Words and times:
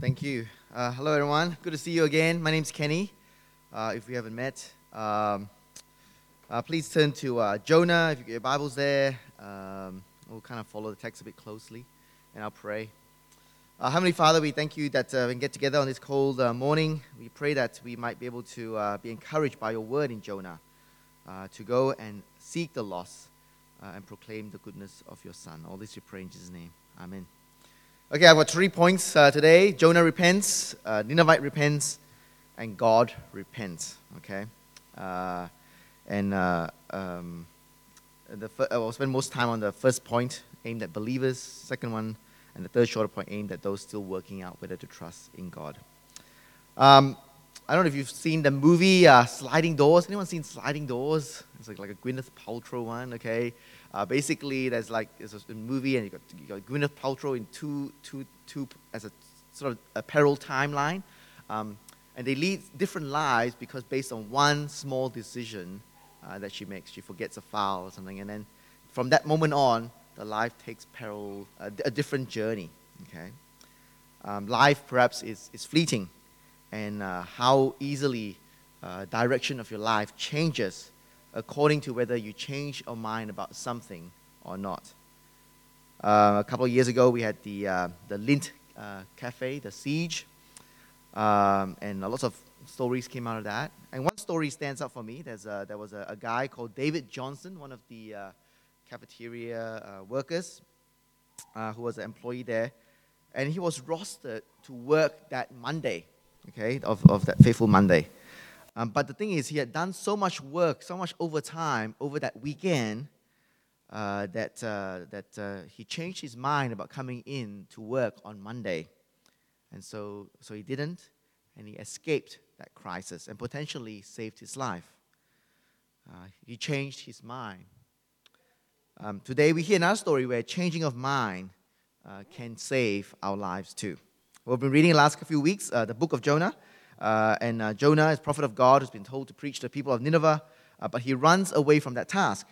Thank 0.00 0.22
you. 0.22 0.46
Uh, 0.72 0.92
hello, 0.92 1.12
everyone. 1.12 1.56
Good 1.60 1.72
to 1.72 1.78
see 1.78 1.90
you 1.90 2.04
again. 2.04 2.40
My 2.40 2.52
name's 2.52 2.70
Kenny. 2.70 3.10
Uh, 3.72 3.94
if 3.96 4.06
we 4.06 4.14
haven't 4.14 4.34
met, 4.36 4.70
um, 4.92 5.50
uh, 6.48 6.62
please 6.62 6.88
turn 6.88 7.10
to 7.14 7.40
uh, 7.40 7.58
Jonah. 7.58 8.10
If 8.12 8.20
you 8.20 8.24
get 8.24 8.30
your 8.30 8.40
Bibles 8.40 8.76
there, 8.76 9.18
um, 9.40 10.04
we'll 10.30 10.40
kind 10.40 10.60
of 10.60 10.68
follow 10.68 10.90
the 10.90 10.96
text 10.96 11.20
a 11.20 11.24
bit 11.24 11.34
closely, 11.34 11.84
and 12.32 12.44
I'll 12.44 12.52
pray. 12.52 12.90
Uh, 13.80 13.90
Heavenly 13.90 14.12
Father, 14.12 14.40
we 14.40 14.52
thank 14.52 14.76
you 14.76 14.88
that 14.90 15.12
uh, 15.12 15.24
we 15.26 15.32
can 15.32 15.40
get 15.40 15.52
together 15.52 15.80
on 15.80 15.88
this 15.88 15.98
cold 15.98 16.38
morning. 16.54 17.02
We 17.18 17.28
pray 17.30 17.54
that 17.54 17.80
we 17.82 17.96
might 17.96 18.20
be 18.20 18.26
able 18.26 18.44
to 18.44 18.98
be 19.02 19.10
encouraged 19.10 19.58
by 19.58 19.72
your 19.72 19.80
word 19.80 20.12
in 20.12 20.22
Jonah 20.22 20.60
to 21.52 21.62
go 21.64 21.90
and 21.98 22.22
seek 22.38 22.72
the 22.72 22.84
lost 22.84 23.26
and 23.82 24.06
proclaim 24.06 24.50
the 24.50 24.58
goodness 24.58 25.02
of 25.08 25.18
your 25.24 25.34
Son. 25.34 25.64
All 25.68 25.76
this 25.76 25.96
we 25.96 26.02
pray 26.06 26.22
in 26.22 26.30
Jesus' 26.30 26.50
name. 26.50 26.70
Amen. 27.00 27.26
Okay, 28.10 28.24
I've 28.24 28.36
got 28.36 28.48
three 28.48 28.70
points 28.70 29.14
uh, 29.16 29.30
today. 29.30 29.70
Jonah 29.70 30.02
repents, 30.02 30.74
uh, 30.86 31.02
Ninevite 31.06 31.42
repents, 31.42 31.98
and 32.56 32.74
God 32.74 33.12
repents. 33.32 33.98
Okay, 34.16 34.46
uh, 34.96 35.46
and 36.06 36.32
uh, 36.32 36.70
um, 36.88 37.46
the 38.30 38.48
fir- 38.48 38.68
I 38.70 38.78
will 38.78 38.92
spend 38.92 39.10
most 39.10 39.30
time 39.30 39.50
on 39.50 39.60
the 39.60 39.72
first 39.72 40.04
point 40.04 40.42
aimed 40.64 40.82
at 40.82 40.90
believers. 40.90 41.38
Second 41.38 41.92
one, 41.92 42.16
and 42.54 42.64
the 42.64 42.70
third 42.70 42.88
shorter 42.88 43.08
point 43.08 43.28
aimed 43.30 43.52
at 43.52 43.60
those 43.60 43.82
still 43.82 44.04
working 44.04 44.40
out 44.40 44.56
whether 44.60 44.76
to 44.76 44.86
trust 44.86 45.28
in 45.34 45.50
God. 45.50 45.76
Um, 46.78 47.14
I 47.70 47.74
don't 47.74 47.84
know 47.84 47.88
if 47.88 47.94
you've 47.94 48.10
seen 48.10 48.42
the 48.42 48.50
movie 48.50 49.06
uh, 49.06 49.26
Sliding 49.26 49.76
Doors. 49.76 50.06
Anyone 50.06 50.24
seen 50.24 50.42
Sliding 50.42 50.86
Doors? 50.86 51.44
It's 51.58 51.68
like, 51.68 51.78
like 51.78 51.90
a 51.90 51.94
Gwyneth 51.96 52.30
Paltrow 52.30 52.82
one. 52.82 53.12
Okay, 53.12 53.52
uh, 53.92 54.06
basically, 54.06 54.70
there's 54.70 54.88
like 54.88 55.10
it's 55.18 55.34
a 55.34 55.52
movie, 55.52 55.98
and 55.98 56.04
you 56.06 56.10
got 56.10 56.20
you 56.40 56.46
got 56.46 56.60
Gwyneth 56.64 56.92
Paltrow 57.02 57.36
in 57.36 57.46
two, 57.52 57.92
two, 58.02 58.24
two 58.46 58.66
as 58.94 59.04
a 59.04 59.12
sort 59.52 59.72
of 59.72 59.78
a 59.96 60.02
parallel 60.02 60.38
timeline, 60.38 61.02
um, 61.50 61.76
and 62.16 62.26
they 62.26 62.34
lead 62.34 62.62
different 62.78 63.08
lives 63.08 63.54
because 63.54 63.84
based 63.84 64.12
on 64.12 64.30
one 64.30 64.70
small 64.70 65.10
decision 65.10 65.82
uh, 66.26 66.38
that 66.38 66.50
she 66.50 66.64
makes, 66.64 66.90
she 66.90 67.02
forgets 67.02 67.36
a 67.36 67.42
file 67.42 67.82
or 67.82 67.90
something, 67.90 68.18
and 68.18 68.30
then 68.30 68.46
from 68.92 69.10
that 69.10 69.26
moment 69.26 69.52
on, 69.52 69.90
the 70.14 70.24
life 70.24 70.54
takes 70.64 70.86
parallel 70.94 71.46
a 71.60 71.90
different 71.90 72.30
journey. 72.30 72.70
Okay, 73.10 73.28
um, 74.24 74.46
life 74.46 74.84
perhaps 74.86 75.22
is 75.22 75.50
is 75.52 75.66
fleeting, 75.66 76.08
and 76.72 77.02
uh, 77.02 77.22
how 77.22 77.74
easily 77.80 78.36
uh, 78.82 79.04
direction 79.06 79.60
of 79.60 79.70
your 79.70 79.80
life 79.80 80.16
changes 80.16 80.90
according 81.34 81.80
to 81.82 81.92
whether 81.92 82.16
you 82.16 82.32
change 82.32 82.82
your 82.86 82.96
mind 82.96 83.30
about 83.30 83.54
something 83.54 84.10
or 84.42 84.56
not. 84.56 84.92
Uh, 86.02 86.36
a 86.40 86.44
couple 86.48 86.64
of 86.64 86.70
years 86.70 86.88
ago, 86.88 87.10
we 87.10 87.22
had 87.22 87.36
the, 87.42 87.66
uh, 87.66 87.88
the 88.08 88.16
Lindt 88.16 88.50
uh, 88.76 89.02
Cafe, 89.16 89.58
the 89.58 89.70
siege, 89.70 90.26
um, 91.14 91.76
and 91.80 92.00
lots 92.00 92.22
of 92.24 92.34
stories 92.66 93.08
came 93.08 93.26
out 93.26 93.38
of 93.38 93.44
that. 93.44 93.72
And 93.92 94.04
one 94.04 94.16
story 94.16 94.50
stands 94.50 94.80
out 94.80 94.92
for 94.92 95.02
me. 95.02 95.22
There's 95.22 95.46
a, 95.46 95.64
there 95.66 95.78
was 95.78 95.92
a, 95.92 96.06
a 96.08 96.16
guy 96.16 96.46
called 96.48 96.74
David 96.74 97.08
Johnson, 97.08 97.58
one 97.58 97.72
of 97.72 97.80
the 97.88 98.14
uh, 98.14 98.30
cafeteria 98.88 100.02
workers 100.08 100.62
who 101.54 101.82
was 101.82 101.98
an 101.98 102.04
employee 102.04 102.42
there. 102.42 102.72
And 103.34 103.52
he 103.52 103.58
was 103.58 103.80
rostered 103.80 104.42
to 104.64 104.72
work 104.72 105.28
that 105.30 105.52
Monday, 105.54 106.06
okay, 106.48 106.80
of, 106.82 107.04
of 107.10 107.26
that 107.26 107.38
faithful 107.38 107.66
Monday. 107.66 108.08
Um, 108.76 108.90
but 108.90 109.06
the 109.06 109.14
thing 109.14 109.32
is, 109.32 109.48
he 109.48 109.58
had 109.58 109.72
done 109.72 109.92
so 109.92 110.16
much 110.16 110.40
work, 110.40 110.82
so 110.82 110.96
much 110.96 111.14
overtime 111.18 111.94
over 112.00 112.20
that 112.20 112.40
weekend 112.40 113.08
uh, 113.90 114.26
that, 114.32 114.62
uh, 114.62 115.00
that 115.10 115.38
uh, 115.38 115.66
he 115.68 115.84
changed 115.84 116.20
his 116.20 116.36
mind 116.36 116.72
about 116.72 116.88
coming 116.88 117.22
in 117.26 117.66
to 117.70 117.80
work 117.80 118.14
on 118.24 118.40
Monday. 118.40 118.88
And 119.72 119.82
so, 119.82 120.30
so 120.40 120.54
he 120.54 120.62
didn't, 120.62 121.10
and 121.56 121.66
he 121.66 121.74
escaped 121.74 122.38
that 122.58 122.74
crisis 122.74 123.28
and 123.28 123.38
potentially 123.38 124.02
saved 124.02 124.38
his 124.38 124.56
life. 124.56 124.92
Uh, 126.08 126.26
he 126.46 126.56
changed 126.56 127.00
his 127.00 127.22
mind. 127.22 127.64
Um, 129.00 129.20
today, 129.20 129.52
we 129.52 129.62
hear 129.62 129.76
another 129.76 129.96
story 129.96 130.26
where 130.26 130.42
changing 130.42 130.84
of 130.84 130.94
mind 130.94 131.50
uh, 132.06 132.24
can 132.32 132.56
save 132.56 133.14
our 133.22 133.36
lives 133.36 133.74
too. 133.74 133.98
We've 134.48 134.58
been 134.58 134.70
reading 134.70 134.92
the 134.92 134.96
last 134.96 135.18
few 135.20 135.42
weeks 135.42 135.70
uh, 135.70 135.84
the 135.84 135.92
book 135.92 136.14
of 136.14 136.22
Jonah. 136.22 136.54
Uh, 136.98 137.36
and 137.42 137.60
uh, 137.60 137.74
Jonah 137.74 138.08
is 138.08 138.18
prophet 138.18 138.44
of 138.44 138.54
God 138.54 138.80
who's 138.80 138.88
been 138.88 139.04
told 139.04 139.28
to 139.28 139.34
preach 139.34 139.56
to 139.56 139.66
the 139.66 139.68
people 139.68 139.92
of 139.92 140.00
Nineveh, 140.00 140.42
uh, 140.80 140.88
but 140.88 141.02
he 141.02 141.12
runs 141.12 141.52
away 141.52 141.80
from 141.80 141.92
that 141.94 142.08
task. 142.08 142.46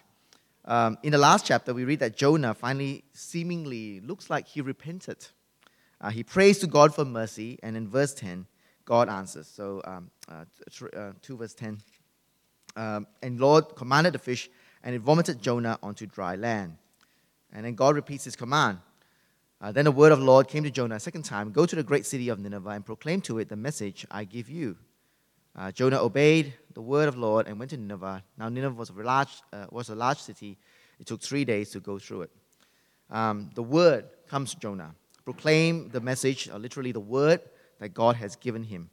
Um, 0.67 0.99
in 1.03 1.13
the 1.13 1.17
last 1.17 1.47
chapter, 1.47 1.73
we 1.73 1.87
read 1.87 2.01
that 2.01 2.15
Jonah 2.15 2.53
finally 2.53 3.05
seemingly 3.15 4.01
looks 4.01 4.29
like 4.29 4.47
he 4.47 4.61
repented. 4.61 5.27
Uh, 5.99 6.11
he 6.11 6.23
prays 6.23 6.59
to 6.59 6.67
God 6.67 6.95
for 6.95 7.07
mercy, 7.07 7.59
and 7.63 7.79
in 7.79 7.89
verse 7.89 8.13
10, 8.13 8.45
God 8.85 9.09
answers. 9.09 9.47
So, 9.47 9.81
um, 9.87 10.11
uh, 10.29 10.45
2 11.23 11.37
verse 11.39 11.55
10. 11.55 11.81
Um, 12.77 13.07
and 13.23 13.41
Lord 13.41 13.75
commanded 13.75 14.13
the 14.13 14.19
fish, 14.19 14.51
and 14.85 14.95
it 14.95 15.01
vomited 15.01 15.41
Jonah 15.41 15.79
onto 15.83 16.05
dry 16.05 16.35
land. 16.35 16.77
And 17.55 17.65
then 17.65 17.75
God 17.75 17.95
repeats 17.95 18.25
his 18.25 18.37
command. 18.37 18.81
Uh, 19.61 19.73
then 19.73 19.87
the 19.87 19.93
word 19.93 20.13
of 20.13 20.19
the 20.19 20.25
Lord 20.25 20.49
came 20.49 20.65
to 20.65 20.71
Jonah 20.71 20.97
a 20.97 21.01
second 21.01 21.23
time 21.23 21.51
Go 21.51 21.65
to 21.65 21.77
the 21.77 21.83
great 21.83 22.05
city 22.05 22.29
of 22.29 22.39
Nineveh 22.39 22.71
and 22.71 22.85
proclaim 22.85 23.21
to 23.23 23.39
it 23.39 23.49
the 23.49 23.57
message 23.57 24.07
I 24.11 24.25
give 24.25 24.51
you. 24.51 24.77
Uh, 25.57 25.73
Jonah 25.73 26.03
obeyed 26.03 26.53
the 26.75 26.83
word 26.83 27.09
of 27.09 27.15
the 27.15 27.21
Lord 27.21 27.47
and 27.47 27.59
went 27.59 27.71
to 27.71 27.79
Nineveh. 27.79 28.23
Now, 28.37 28.51
Nineveh 28.51 28.77
was 28.77 28.91
a 28.91 28.93
large, 28.93 29.31
uh, 29.55 29.67
was 29.71 29.89
a 29.89 29.95
large 29.95 30.19
city. 30.19 30.59
It 31.01 31.07
took 31.07 31.23
three 31.23 31.47
days 31.47 31.71
to 31.71 31.81
go 31.81 31.99
through 31.99 32.23
it. 32.23 32.31
Um, 33.11 33.51
the 33.55 33.63
word 33.63 34.05
comes 34.29 34.53
to 34.53 34.61
Jonah. 34.61 34.95
Proclaim 35.25 35.89
the 35.89 36.01
message, 36.01 36.51
or 36.51 36.59
literally 36.59 36.93
the 36.93 37.01
word 37.01 37.41
that 37.79 37.95
God 37.95 38.17
has 38.17 38.37
given 38.37 38.63
him. 38.63 38.91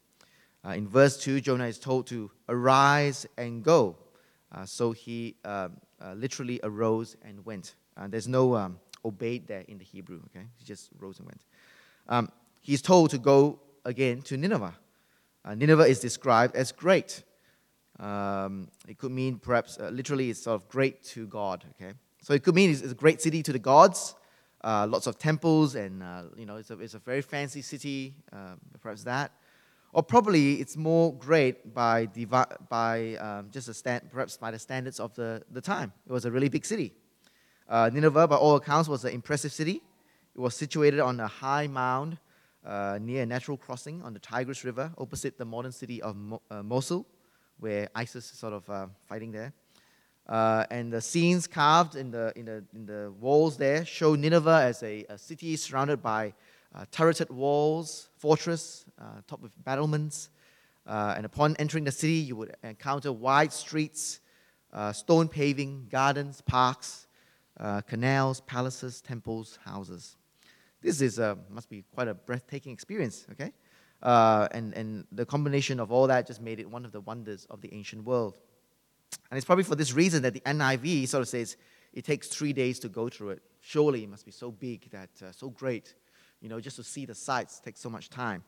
Uh, 0.66 0.70
in 0.70 0.88
verse 0.88 1.18
2, 1.18 1.42
Jonah 1.42 1.66
is 1.66 1.78
told 1.78 2.08
to 2.08 2.32
arise 2.48 3.26
and 3.38 3.62
go. 3.62 3.98
Uh, 4.50 4.66
so 4.66 4.94
he 4.94 5.36
um, 5.44 5.74
uh, 6.02 6.14
literally 6.14 6.62
arose 6.64 7.18
and 7.24 7.46
went. 7.46 7.76
there's 8.08 8.28
no 8.28 8.56
um, 8.56 8.80
obeyed 9.06 9.48
there 9.48 9.64
in 9.68 9.78
the 9.78 9.84
Hebrew. 9.84 10.22
Okay, 10.28 10.46
he 10.58 10.66
just 10.66 10.90
rose 11.00 11.20
and 11.20 11.28
went. 11.28 11.42
Um, 12.08 12.30
he's 12.62 12.82
told 12.82 13.10
to 13.12 13.18
go 13.18 13.60
again 13.86 14.22
to 14.24 14.38
Nineveh. 14.38 14.76
Uh, 15.46 15.56
Nineveh 15.56 15.84
is 15.84 16.00
described 16.00 16.56
as 16.56 16.72
great. 16.72 17.24
Um, 18.00 18.70
it 18.88 18.98
could 18.98 19.12
mean 19.12 19.38
perhaps 19.38 19.78
uh, 19.80 19.90
literally 19.90 20.30
it's 20.30 20.44
sort 20.44 20.56
of 20.56 20.68
great 20.68 21.04
to 21.04 21.28
God. 21.28 21.64
Okay, 21.76 21.94
so 22.22 22.34
it 22.34 22.44
could 22.44 22.56
mean 22.56 22.72
it's, 22.72 22.82
it's 22.82 22.92
a 22.92 22.96
great 22.96 23.22
city 23.22 23.44
to 23.44 23.52
the 23.52 23.60
gods. 23.60 24.16
Uh, 24.64 24.88
lots 24.90 25.08
of 25.08 25.20
temples 25.20 25.76
and 25.76 26.02
uh, 26.02 26.24
you 26.38 26.46
know 26.46 26.56
it's 26.56 26.72
a, 26.72 26.80
it's 26.80 26.94
a 26.94 27.00
very 27.00 27.22
fancy 27.22 27.62
city. 27.62 28.16
Um, 28.32 28.60
perhaps 28.82 29.04
that, 29.04 29.32
or 29.92 30.02
probably 30.02 30.56
it's 30.56 30.76
more 30.76 31.14
great 31.14 31.74
by 31.74 32.06
divi- 32.06 32.56
by 32.70 33.16
um, 33.16 33.50
just 33.52 33.68
a 33.68 33.74
stand, 33.74 34.10
perhaps 34.10 34.38
by 34.38 34.52
the 34.52 34.60
standards 34.60 35.00
of 35.00 35.14
the, 35.16 35.44
the 35.52 35.62
time. 35.62 35.94
It 36.08 36.12
was 36.12 36.26
a 36.26 36.32
really 36.32 36.50
big 36.50 36.66
city. 36.66 36.94
Uh, 37.68 37.90
Nineveh, 37.92 38.28
by 38.28 38.36
all 38.36 38.58
accounts, 38.58 38.90
was 38.90 39.06
an 39.06 39.14
impressive 39.14 39.52
city. 39.52 39.82
It 40.36 40.40
was 40.40 40.56
situated 40.56 41.00
on 41.00 41.20
a 41.20 41.28
high 41.28 41.68
mound 41.68 42.18
uh, 42.66 43.00
near 43.02 43.24
a 43.24 43.26
natural 43.26 43.58
crossing 43.58 44.02
on 44.04 44.14
the 44.14 44.20
Tigris 44.20 44.66
River, 44.66 44.92
opposite 44.98 45.38
the 45.38 45.46
modern 45.46 45.72
city 45.72 46.02
of 46.02 46.16
Mo- 46.16 46.42
uh, 46.52 46.62
Mosul, 46.62 47.06
where 47.60 47.88
ISIS 47.96 48.32
is 48.32 48.38
sort 48.38 48.54
of 48.54 48.70
uh, 48.70 48.88
fighting 49.08 49.32
there. 49.32 49.54
Uh, 50.28 50.66
and 50.72 50.92
the 50.92 51.02
scenes 51.02 51.48
carved 51.48 51.96
in 51.96 52.12
the, 52.12 52.34
in, 52.36 52.46
the, 52.46 52.64
in 52.74 52.86
the 52.86 53.14
walls 53.20 53.58
there 53.58 53.86
show 53.86 54.16
Nineveh 54.16 54.62
as 54.64 54.84
a, 54.84 55.06
a 55.10 55.18
city 55.18 55.56
surrounded 55.56 56.02
by 56.02 56.34
uh, 56.76 56.86
turreted 56.92 57.30
walls, 57.30 58.10
fortress, 58.18 58.86
topped 59.28 59.44
with 59.44 59.52
battlements. 59.64 60.30
and 60.86 61.26
upon 61.26 61.56
entering 61.58 61.84
the 61.84 61.92
city, 61.92 62.14
you 62.14 62.36
would 62.36 62.56
encounter 62.64 63.12
wide 63.12 63.54
streets, 63.54 64.20
stone 64.94 65.28
paving, 65.28 65.88
gardens, 65.92 66.42
parks, 66.42 67.08
uh, 67.64 67.82
canals, 67.82 68.42
palaces, 68.42 69.02
temples, 69.02 69.58
houses. 69.64 70.18
This 70.82 71.02
is 71.02 71.18
a, 71.18 71.38
must 71.50 71.70
be 71.70 71.86
quite 71.96 72.10
a 72.10 72.14
breathtaking 72.14 72.74
experience, 72.74 73.26
okay? 73.32 73.54
Uh, 74.02 74.50
and, 74.52 74.74
and 74.74 75.06
the 75.14 75.26
combination 75.26 75.80
of 75.80 75.92
all 75.92 76.06
that 76.08 76.28
just 76.28 76.42
made 76.42 76.60
it 76.60 76.70
one 76.70 76.84
of 76.84 76.92
the 76.92 77.00
wonders 77.00 77.48
of 77.50 77.62
the 77.62 77.74
ancient 77.74 78.04
world. 78.04 78.38
And 79.32 79.38
it's 79.38 79.46
probably 79.46 79.64
for 79.64 79.76
this 79.76 79.94
reason 79.94 80.22
that 80.24 80.34
the 80.34 80.42
NIV 80.42 81.08
sort 81.08 81.22
of 81.22 81.30
says 81.30 81.56
it 81.94 82.04
takes 82.04 82.28
three 82.28 82.52
days 82.52 82.80
to 82.80 82.90
go 82.90 83.08
through 83.08 83.30
it. 83.30 83.42
Surely 83.62 84.04
it 84.04 84.10
must 84.10 84.26
be 84.26 84.32
so 84.32 84.52
big, 84.52 84.92
that 84.92 85.10
uh, 85.26 85.32
so 85.32 85.50
great, 85.50 85.96
you 86.42 86.50
know, 86.50 86.60
just 86.60 86.76
to 86.76 86.84
see 86.84 87.06
the 87.06 87.16
sights 87.16 87.62
takes 87.62 87.80
so 87.80 87.90
much 87.90 88.10
time. 88.10 88.44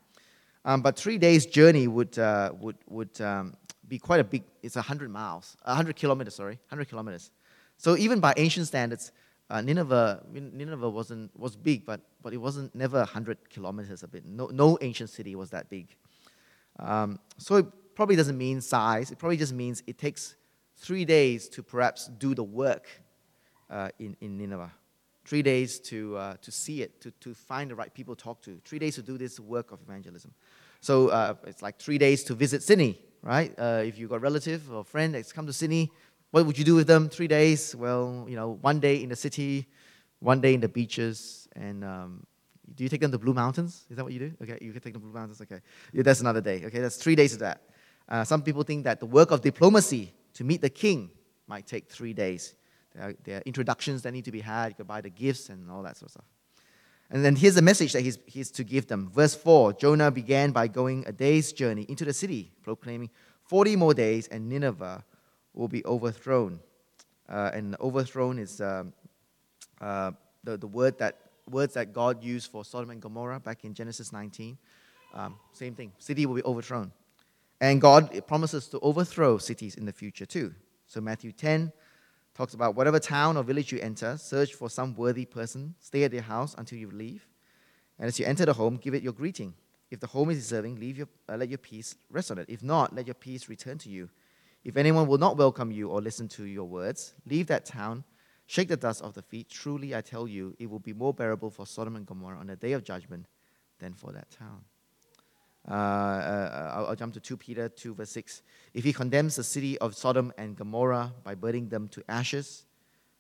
Um, 0.65 0.81
but 0.81 0.97
three 0.97 1.17
days 1.17 1.45
journey 1.45 1.87
would, 1.87 2.19
uh, 2.19 2.51
would, 2.59 2.75
would 2.89 3.21
um, 3.21 3.53
be 3.87 3.97
quite 3.97 4.19
a 4.19 4.25
big, 4.25 4.43
it's 4.61 4.75
100 4.75 5.09
miles, 5.09 5.55
100 5.63 5.95
kilometers, 5.95 6.35
sorry, 6.35 6.59
100 6.69 6.89
kilometers. 6.89 7.31
So 7.77 7.97
even 7.97 8.19
by 8.19 8.33
ancient 8.37 8.67
standards, 8.67 9.11
uh, 9.49 9.61
Nineveh, 9.61 10.23
Nineveh 10.31 10.89
wasn't, 10.89 11.37
was 11.39 11.55
big, 11.55 11.85
but, 11.85 12.01
but 12.21 12.33
it 12.33 12.37
wasn't 12.37 12.73
never 12.73 12.99
100 12.99 13.49
kilometers 13.49 14.01
a 14.03 14.07
bit. 14.07 14.25
No, 14.25 14.47
no 14.47 14.77
ancient 14.81 15.09
city 15.09 15.35
was 15.35 15.51
that 15.51 15.69
big. 15.69 15.95
Um, 16.79 17.19
so 17.37 17.57
it 17.57 17.65
probably 17.95 18.15
doesn't 18.15 18.37
mean 18.37 18.61
size. 18.61 19.11
It 19.11 19.19
probably 19.19 19.37
just 19.37 19.53
means 19.53 19.83
it 19.85 19.97
takes 19.97 20.35
three 20.77 21.05
days 21.05 21.47
to 21.49 21.63
perhaps 21.63 22.07
do 22.17 22.33
the 22.33 22.43
work 22.43 22.87
uh, 23.69 23.89
in, 23.99 24.15
in 24.21 24.37
Nineveh. 24.37 24.71
three 25.25 25.41
days 25.41 25.79
to, 25.79 26.15
uh, 26.17 26.35
to 26.41 26.51
see 26.51 26.81
it, 26.81 27.01
to, 27.01 27.11
to 27.19 27.33
find 27.33 27.71
the 27.71 27.75
right 27.75 27.93
people 27.93 28.15
to 28.15 28.23
talk 28.23 28.41
to, 28.43 28.59
three 28.63 28.79
days 28.79 28.95
to 28.95 29.01
do 29.01 29.17
this 29.17 29.39
work 29.39 29.71
of 29.71 29.79
evangelism. 29.81 30.33
So 30.81 31.09
uh, 31.09 31.33
it's 31.45 31.61
like 31.61 31.79
three 31.79 31.97
days 31.97 32.23
to 32.25 32.35
visit 32.35 32.61
Sydney, 32.61 32.99
right? 33.23 33.53
Uh, 33.57 33.81
if 33.83 33.97
you've 33.97 34.09
got 34.09 34.17
a 34.17 34.19
relative 34.19 34.71
or 34.71 34.83
friend 34.83 35.15
that's 35.15 35.33
come 35.33 35.47
to 35.47 35.53
Sydney, 35.53 35.91
what 36.35 36.45
would 36.45 36.57
you 36.57 36.65
do 36.65 36.75
with 36.75 36.85
them? 36.85 37.07
Three 37.07 37.29
days? 37.29 37.73
Well, 37.73 38.25
you 38.27 38.35
know, 38.35 38.57
one 38.59 38.81
day 38.81 39.01
in 39.01 39.07
the 39.07 39.15
city, 39.15 39.69
one 40.19 40.41
day 40.41 40.53
in 40.53 40.59
the 40.59 40.67
beaches, 40.67 41.47
and 41.55 41.81
um, 41.81 42.27
do 42.75 42.83
you 42.83 42.89
take 42.89 42.99
them 42.99 43.11
to 43.13 43.17
Blue 43.17 43.33
Mountains? 43.33 43.85
Is 43.89 43.95
that 43.95 44.03
what 44.03 44.11
you 44.11 44.19
do? 44.19 44.33
Okay, 44.43 44.57
you 44.59 44.73
can 44.73 44.81
take 44.81 44.91
them 44.91 45.01
to 45.01 45.07
Blue 45.07 45.13
Mountains. 45.13 45.39
Okay, 45.39 45.61
yeah, 45.93 46.03
that's 46.03 46.19
another 46.19 46.41
day. 46.41 46.65
Okay, 46.65 46.81
that's 46.81 46.97
three 46.97 47.15
days 47.15 47.31
of 47.31 47.39
that. 47.39 47.61
Uh, 48.09 48.25
some 48.25 48.41
people 48.41 48.63
think 48.63 48.83
that 48.83 48.99
the 48.99 49.05
work 49.05 49.31
of 49.31 49.39
diplomacy 49.39 50.13
to 50.33 50.43
meet 50.43 50.59
the 50.59 50.69
king 50.69 51.09
might 51.47 51.67
take 51.67 51.87
three 51.87 52.11
days. 52.11 52.55
There 52.93 53.07
are, 53.07 53.13
there 53.23 53.37
are 53.37 53.43
introductions 53.45 54.01
that 54.01 54.11
need 54.11 54.25
to 54.25 54.31
be 54.33 54.41
had. 54.41 54.71
You 54.71 54.75
can 54.75 54.87
buy 54.87 54.99
the 54.99 55.09
gifts 55.09 55.47
and 55.47 55.71
all 55.71 55.83
that 55.83 55.95
sort 55.95 56.07
of 56.09 56.11
stuff. 56.11 56.25
And 57.11 57.23
then 57.23 57.37
here's 57.37 57.55
the 57.55 57.61
message 57.61 57.93
that 57.93 58.01
he's, 58.01 58.19
he's 58.25 58.51
to 58.51 58.65
give 58.65 58.87
them. 58.87 59.09
Verse 59.09 59.35
4 59.35 59.71
Jonah 59.71 60.11
began 60.11 60.51
by 60.51 60.67
going 60.67 61.05
a 61.07 61.13
day's 61.13 61.53
journey 61.53 61.85
into 61.87 62.03
the 62.03 62.11
city, 62.11 62.51
proclaiming, 62.61 63.09
40 63.45 63.77
more 63.77 63.93
days 63.93 64.27
and 64.27 64.49
Nineveh 64.49 65.05
will 65.55 65.67
be 65.67 65.83
overthrown. 65.85 66.59
Uh, 67.27 67.51
and 67.53 67.75
overthrown 67.79 68.37
is 68.37 68.61
um, 68.61 68.93
uh, 69.81 70.11
the, 70.43 70.57
the 70.57 70.67
word 70.67 70.97
that, 70.99 71.17
words 71.49 71.73
that 71.73 71.93
God 71.93 72.23
used 72.23 72.51
for 72.51 72.63
Sodom 72.63 72.91
and 72.91 73.01
Gomorrah 73.01 73.39
back 73.39 73.65
in 73.65 73.73
Genesis 73.73 74.13
19. 74.13 74.57
Um, 75.13 75.35
same 75.53 75.73
thing. 75.73 75.91
City 75.97 76.25
will 76.25 76.35
be 76.35 76.43
overthrown. 76.43 76.91
And 77.61 77.79
God 77.79 78.21
promises 78.27 78.67
to 78.67 78.79
overthrow 78.81 79.37
cities 79.37 79.75
in 79.75 79.85
the 79.85 79.93
future 79.93 80.25
too. 80.25 80.53
So 80.87 81.01
Matthew 81.01 81.31
10 81.31 81.71
talks 82.35 82.53
about 82.53 82.75
whatever 82.75 82.99
town 82.99 83.37
or 83.37 83.43
village 83.43 83.71
you 83.71 83.79
enter, 83.79 84.17
search 84.17 84.53
for 84.53 84.69
some 84.69 84.93
worthy 84.95 85.25
person, 85.25 85.73
stay 85.79 86.03
at 86.03 86.11
their 86.11 86.21
house 86.21 86.53
until 86.57 86.77
you 86.77 86.91
leave. 86.91 87.27
And 87.97 88.07
as 88.07 88.19
you 88.19 88.25
enter 88.25 88.45
the 88.45 88.53
home, 88.53 88.75
give 88.75 88.93
it 88.93 89.03
your 89.03 89.13
greeting. 89.13 89.53
If 89.89 90.01
the 90.01 90.07
home 90.07 90.29
is 90.29 90.37
deserving, 90.37 90.79
leave 90.79 90.97
your, 90.97 91.07
uh, 91.29 91.37
let 91.37 91.47
your 91.47 91.57
peace 91.57 91.95
rest 92.11 92.29
on 92.29 92.37
it. 92.37 92.47
If 92.49 92.61
not, 92.61 92.93
let 92.93 93.07
your 93.07 93.13
peace 93.13 93.47
return 93.47 93.77
to 93.79 93.89
you. 93.89 94.09
If 94.65 94.77
anyone 94.77 95.05
will 95.05 95.19
not 95.19 95.37
welcome 95.37 95.71
you 95.71 95.89
or 95.89 96.01
listen 96.01 96.27
to 96.29 96.45
your 96.45 96.65
words, 96.65 97.13
leave 97.27 97.45
that 97.47 97.65
town, 97.65 98.03
shake 98.47 98.67
the 98.67 98.75
dust 98.75 99.03
off 99.03 99.13
the 99.13 99.21
feet. 99.21 99.47
Truly, 99.47 99.95
I 99.95 100.01
tell 100.01 100.27
you, 100.27 100.55
it 100.57 100.67
will 100.67 100.79
be 100.79 100.91
more 100.91 101.13
bearable 101.13 101.51
for 101.51 101.67
Sodom 101.67 101.95
and 101.95 102.03
Gomorrah 102.03 102.39
on 102.39 102.47
the 102.47 102.55
day 102.55 102.71
of 102.71 102.83
judgment 102.83 103.27
than 103.77 103.93
for 103.93 104.11
that 104.11 104.31
town. 104.31 104.61
Uh, 105.69 105.73
uh, 105.73 106.71
I'll, 106.75 106.87
I'll, 106.87 106.95
jump 106.95 107.13
to 107.13 107.19
2 107.19 107.37
Peter 107.37 107.69
2, 107.69 107.93
verse 107.93 108.09
6. 108.09 108.41
If 108.73 108.83
he 108.83 108.91
condemns 108.91 109.35
the 109.35 109.43
city 109.43 109.77
of 109.77 109.95
Sodom 109.95 110.33
and 110.35 110.55
Gomorrah 110.55 111.13
by 111.23 111.35
burning 111.35 111.69
them 111.69 111.87
to 111.89 112.03
ashes 112.09 112.65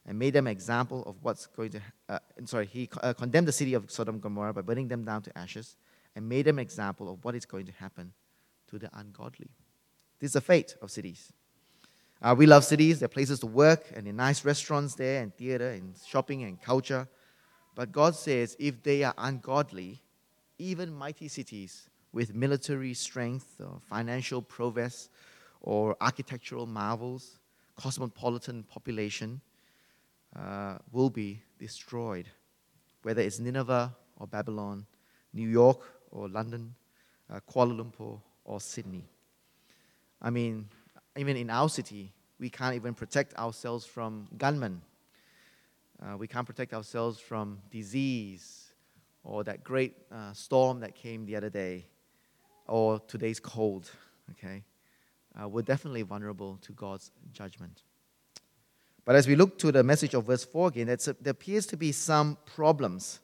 and 0.07 0.17
made 0.17 0.33
them 0.33 0.47
an 0.47 0.51
example 0.51 1.03
of 1.03 1.15
what's 1.21 1.45
going 1.45 1.71
to, 1.71 1.81
uh, 2.09 2.19
sorry, 2.45 2.65
he 2.65 2.89
uh, 3.01 3.13
condemned 3.13 3.47
the 3.47 3.51
city 3.51 3.75
of 3.75 3.89
Sodom 3.91 4.15
and 4.15 4.21
Gomorrah 4.21 4.53
by 4.53 4.61
burning 4.61 4.87
them 4.87 5.03
down 5.03 5.21
to 5.23 5.37
ashes 5.37 5.75
and 6.15 6.27
made 6.27 6.45
them 6.45 6.57
an 6.57 6.63
example 6.63 7.07
of 7.07 7.23
what 7.23 7.35
is 7.35 7.45
going 7.45 7.67
to 7.67 7.71
happen 7.73 8.13
to 8.67 8.79
the 8.79 8.89
ungodly. 8.93 9.49
This 10.19 10.29
is 10.29 10.33
the 10.33 10.41
fate 10.41 10.75
of 10.81 10.91
cities. 10.91 11.31
Uh, 12.21 12.33
we 12.37 12.45
love 12.45 12.63
cities, 12.63 12.99
they're 12.99 13.07
places 13.07 13.39
to 13.39 13.47
work, 13.47 13.85
and 13.95 14.07
are 14.07 14.13
nice 14.13 14.45
restaurants 14.45 14.95
there, 14.95 15.21
and 15.21 15.35
theater, 15.35 15.69
and 15.69 15.93
shopping, 16.07 16.43
and 16.43 16.61
culture. 16.61 17.07
But 17.75 17.91
God 17.91 18.15
says 18.15 18.55
if 18.57 18.81
they 18.81 19.03
are 19.03 19.13
ungodly, 19.17 20.01
even 20.57 20.93
mighty 20.93 21.27
cities 21.27 21.89
with 22.13 22.33
military 22.33 22.93
strength 22.93 23.59
or 23.59 23.79
financial 23.89 24.41
prowess 24.41 25.09
or 25.61 25.97
architectural 25.99 26.65
marvels, 26.65 27.39
cosmopolitan 27.75 28.63
population 28.63 29.41
uh, 30.35 30.77
will 30.91 31.09
be 31.09 31.41
destroyed. 31.59 32.29
Whether 33.03 33.21
it's 33.21 33.39
Nineveh 33.39 33.93
or 34.17 34.27
Babylon, 34.27 34.85
New 35.33 35.49
York 35.49 35.81
or 36.11 36.29
London, 36.29 36.73
uh, 37.29 37.39
Kuala 37.51 37.77
Lumpur 37.77 38.21
or 38.45 38.61
Sydney. 38.61 39.03
I 40.25 40.31
mean, 40.31 40.67
even 41.15 41.37
in 41.37 41.51
our 41.51 41.69
city, 41.69 42.11
we 42.39 42.49
can't 42.49 42.75
even 42.75 42.95
protect 42.95 43.37
ourselves 43.37 43.85
from 43.85 44.27
gunmen. 44.39 44.81
Uh, 46.01 46.17
we 46.17 46.27
can't 46.27 46.47
protect 46.47 46.73
ourselves 46.73 47.19
from 47.19 47.59
disease 47.69 48.73
or 49.23 49.43
that 49.43 49.63
great 49.63 49.93
uh, 50.11 50.33
storm 50.33 50.79
that 50.79 50.95
came 50.95 51.27
the 51.27 51.35
other 51.35 51.51
day 51.51 51.85
or 52.67 52.99
today's 53.07 53.39
cold, 53.39 53.91
okay, 54.31 54.63
uh, 55.39 55.47
we're 55.47 55.61
definitely 55.61 56.01
vulnerable 56.01 56.57
to 56.63 56.71
God's 56.71 57.11
judgment. 57.31 57.83
But 59.05 59.15
as 59.15 59.27
we 59.27 59.35
look 59.35 59.59
to 59.59 59.71
the 59.71 59.83
message 59.83 60.15
of 60.15 60.25
verse 60.25 60.43
4 60.43 60.69
again, 60.69 60.89
a, 60.89 60.97
there 61.21 61.31
appears 61.31 61.67
to 61.67 61.77
be 61.77 61.91
some 61.91 62.39
problems. 62.47 63.19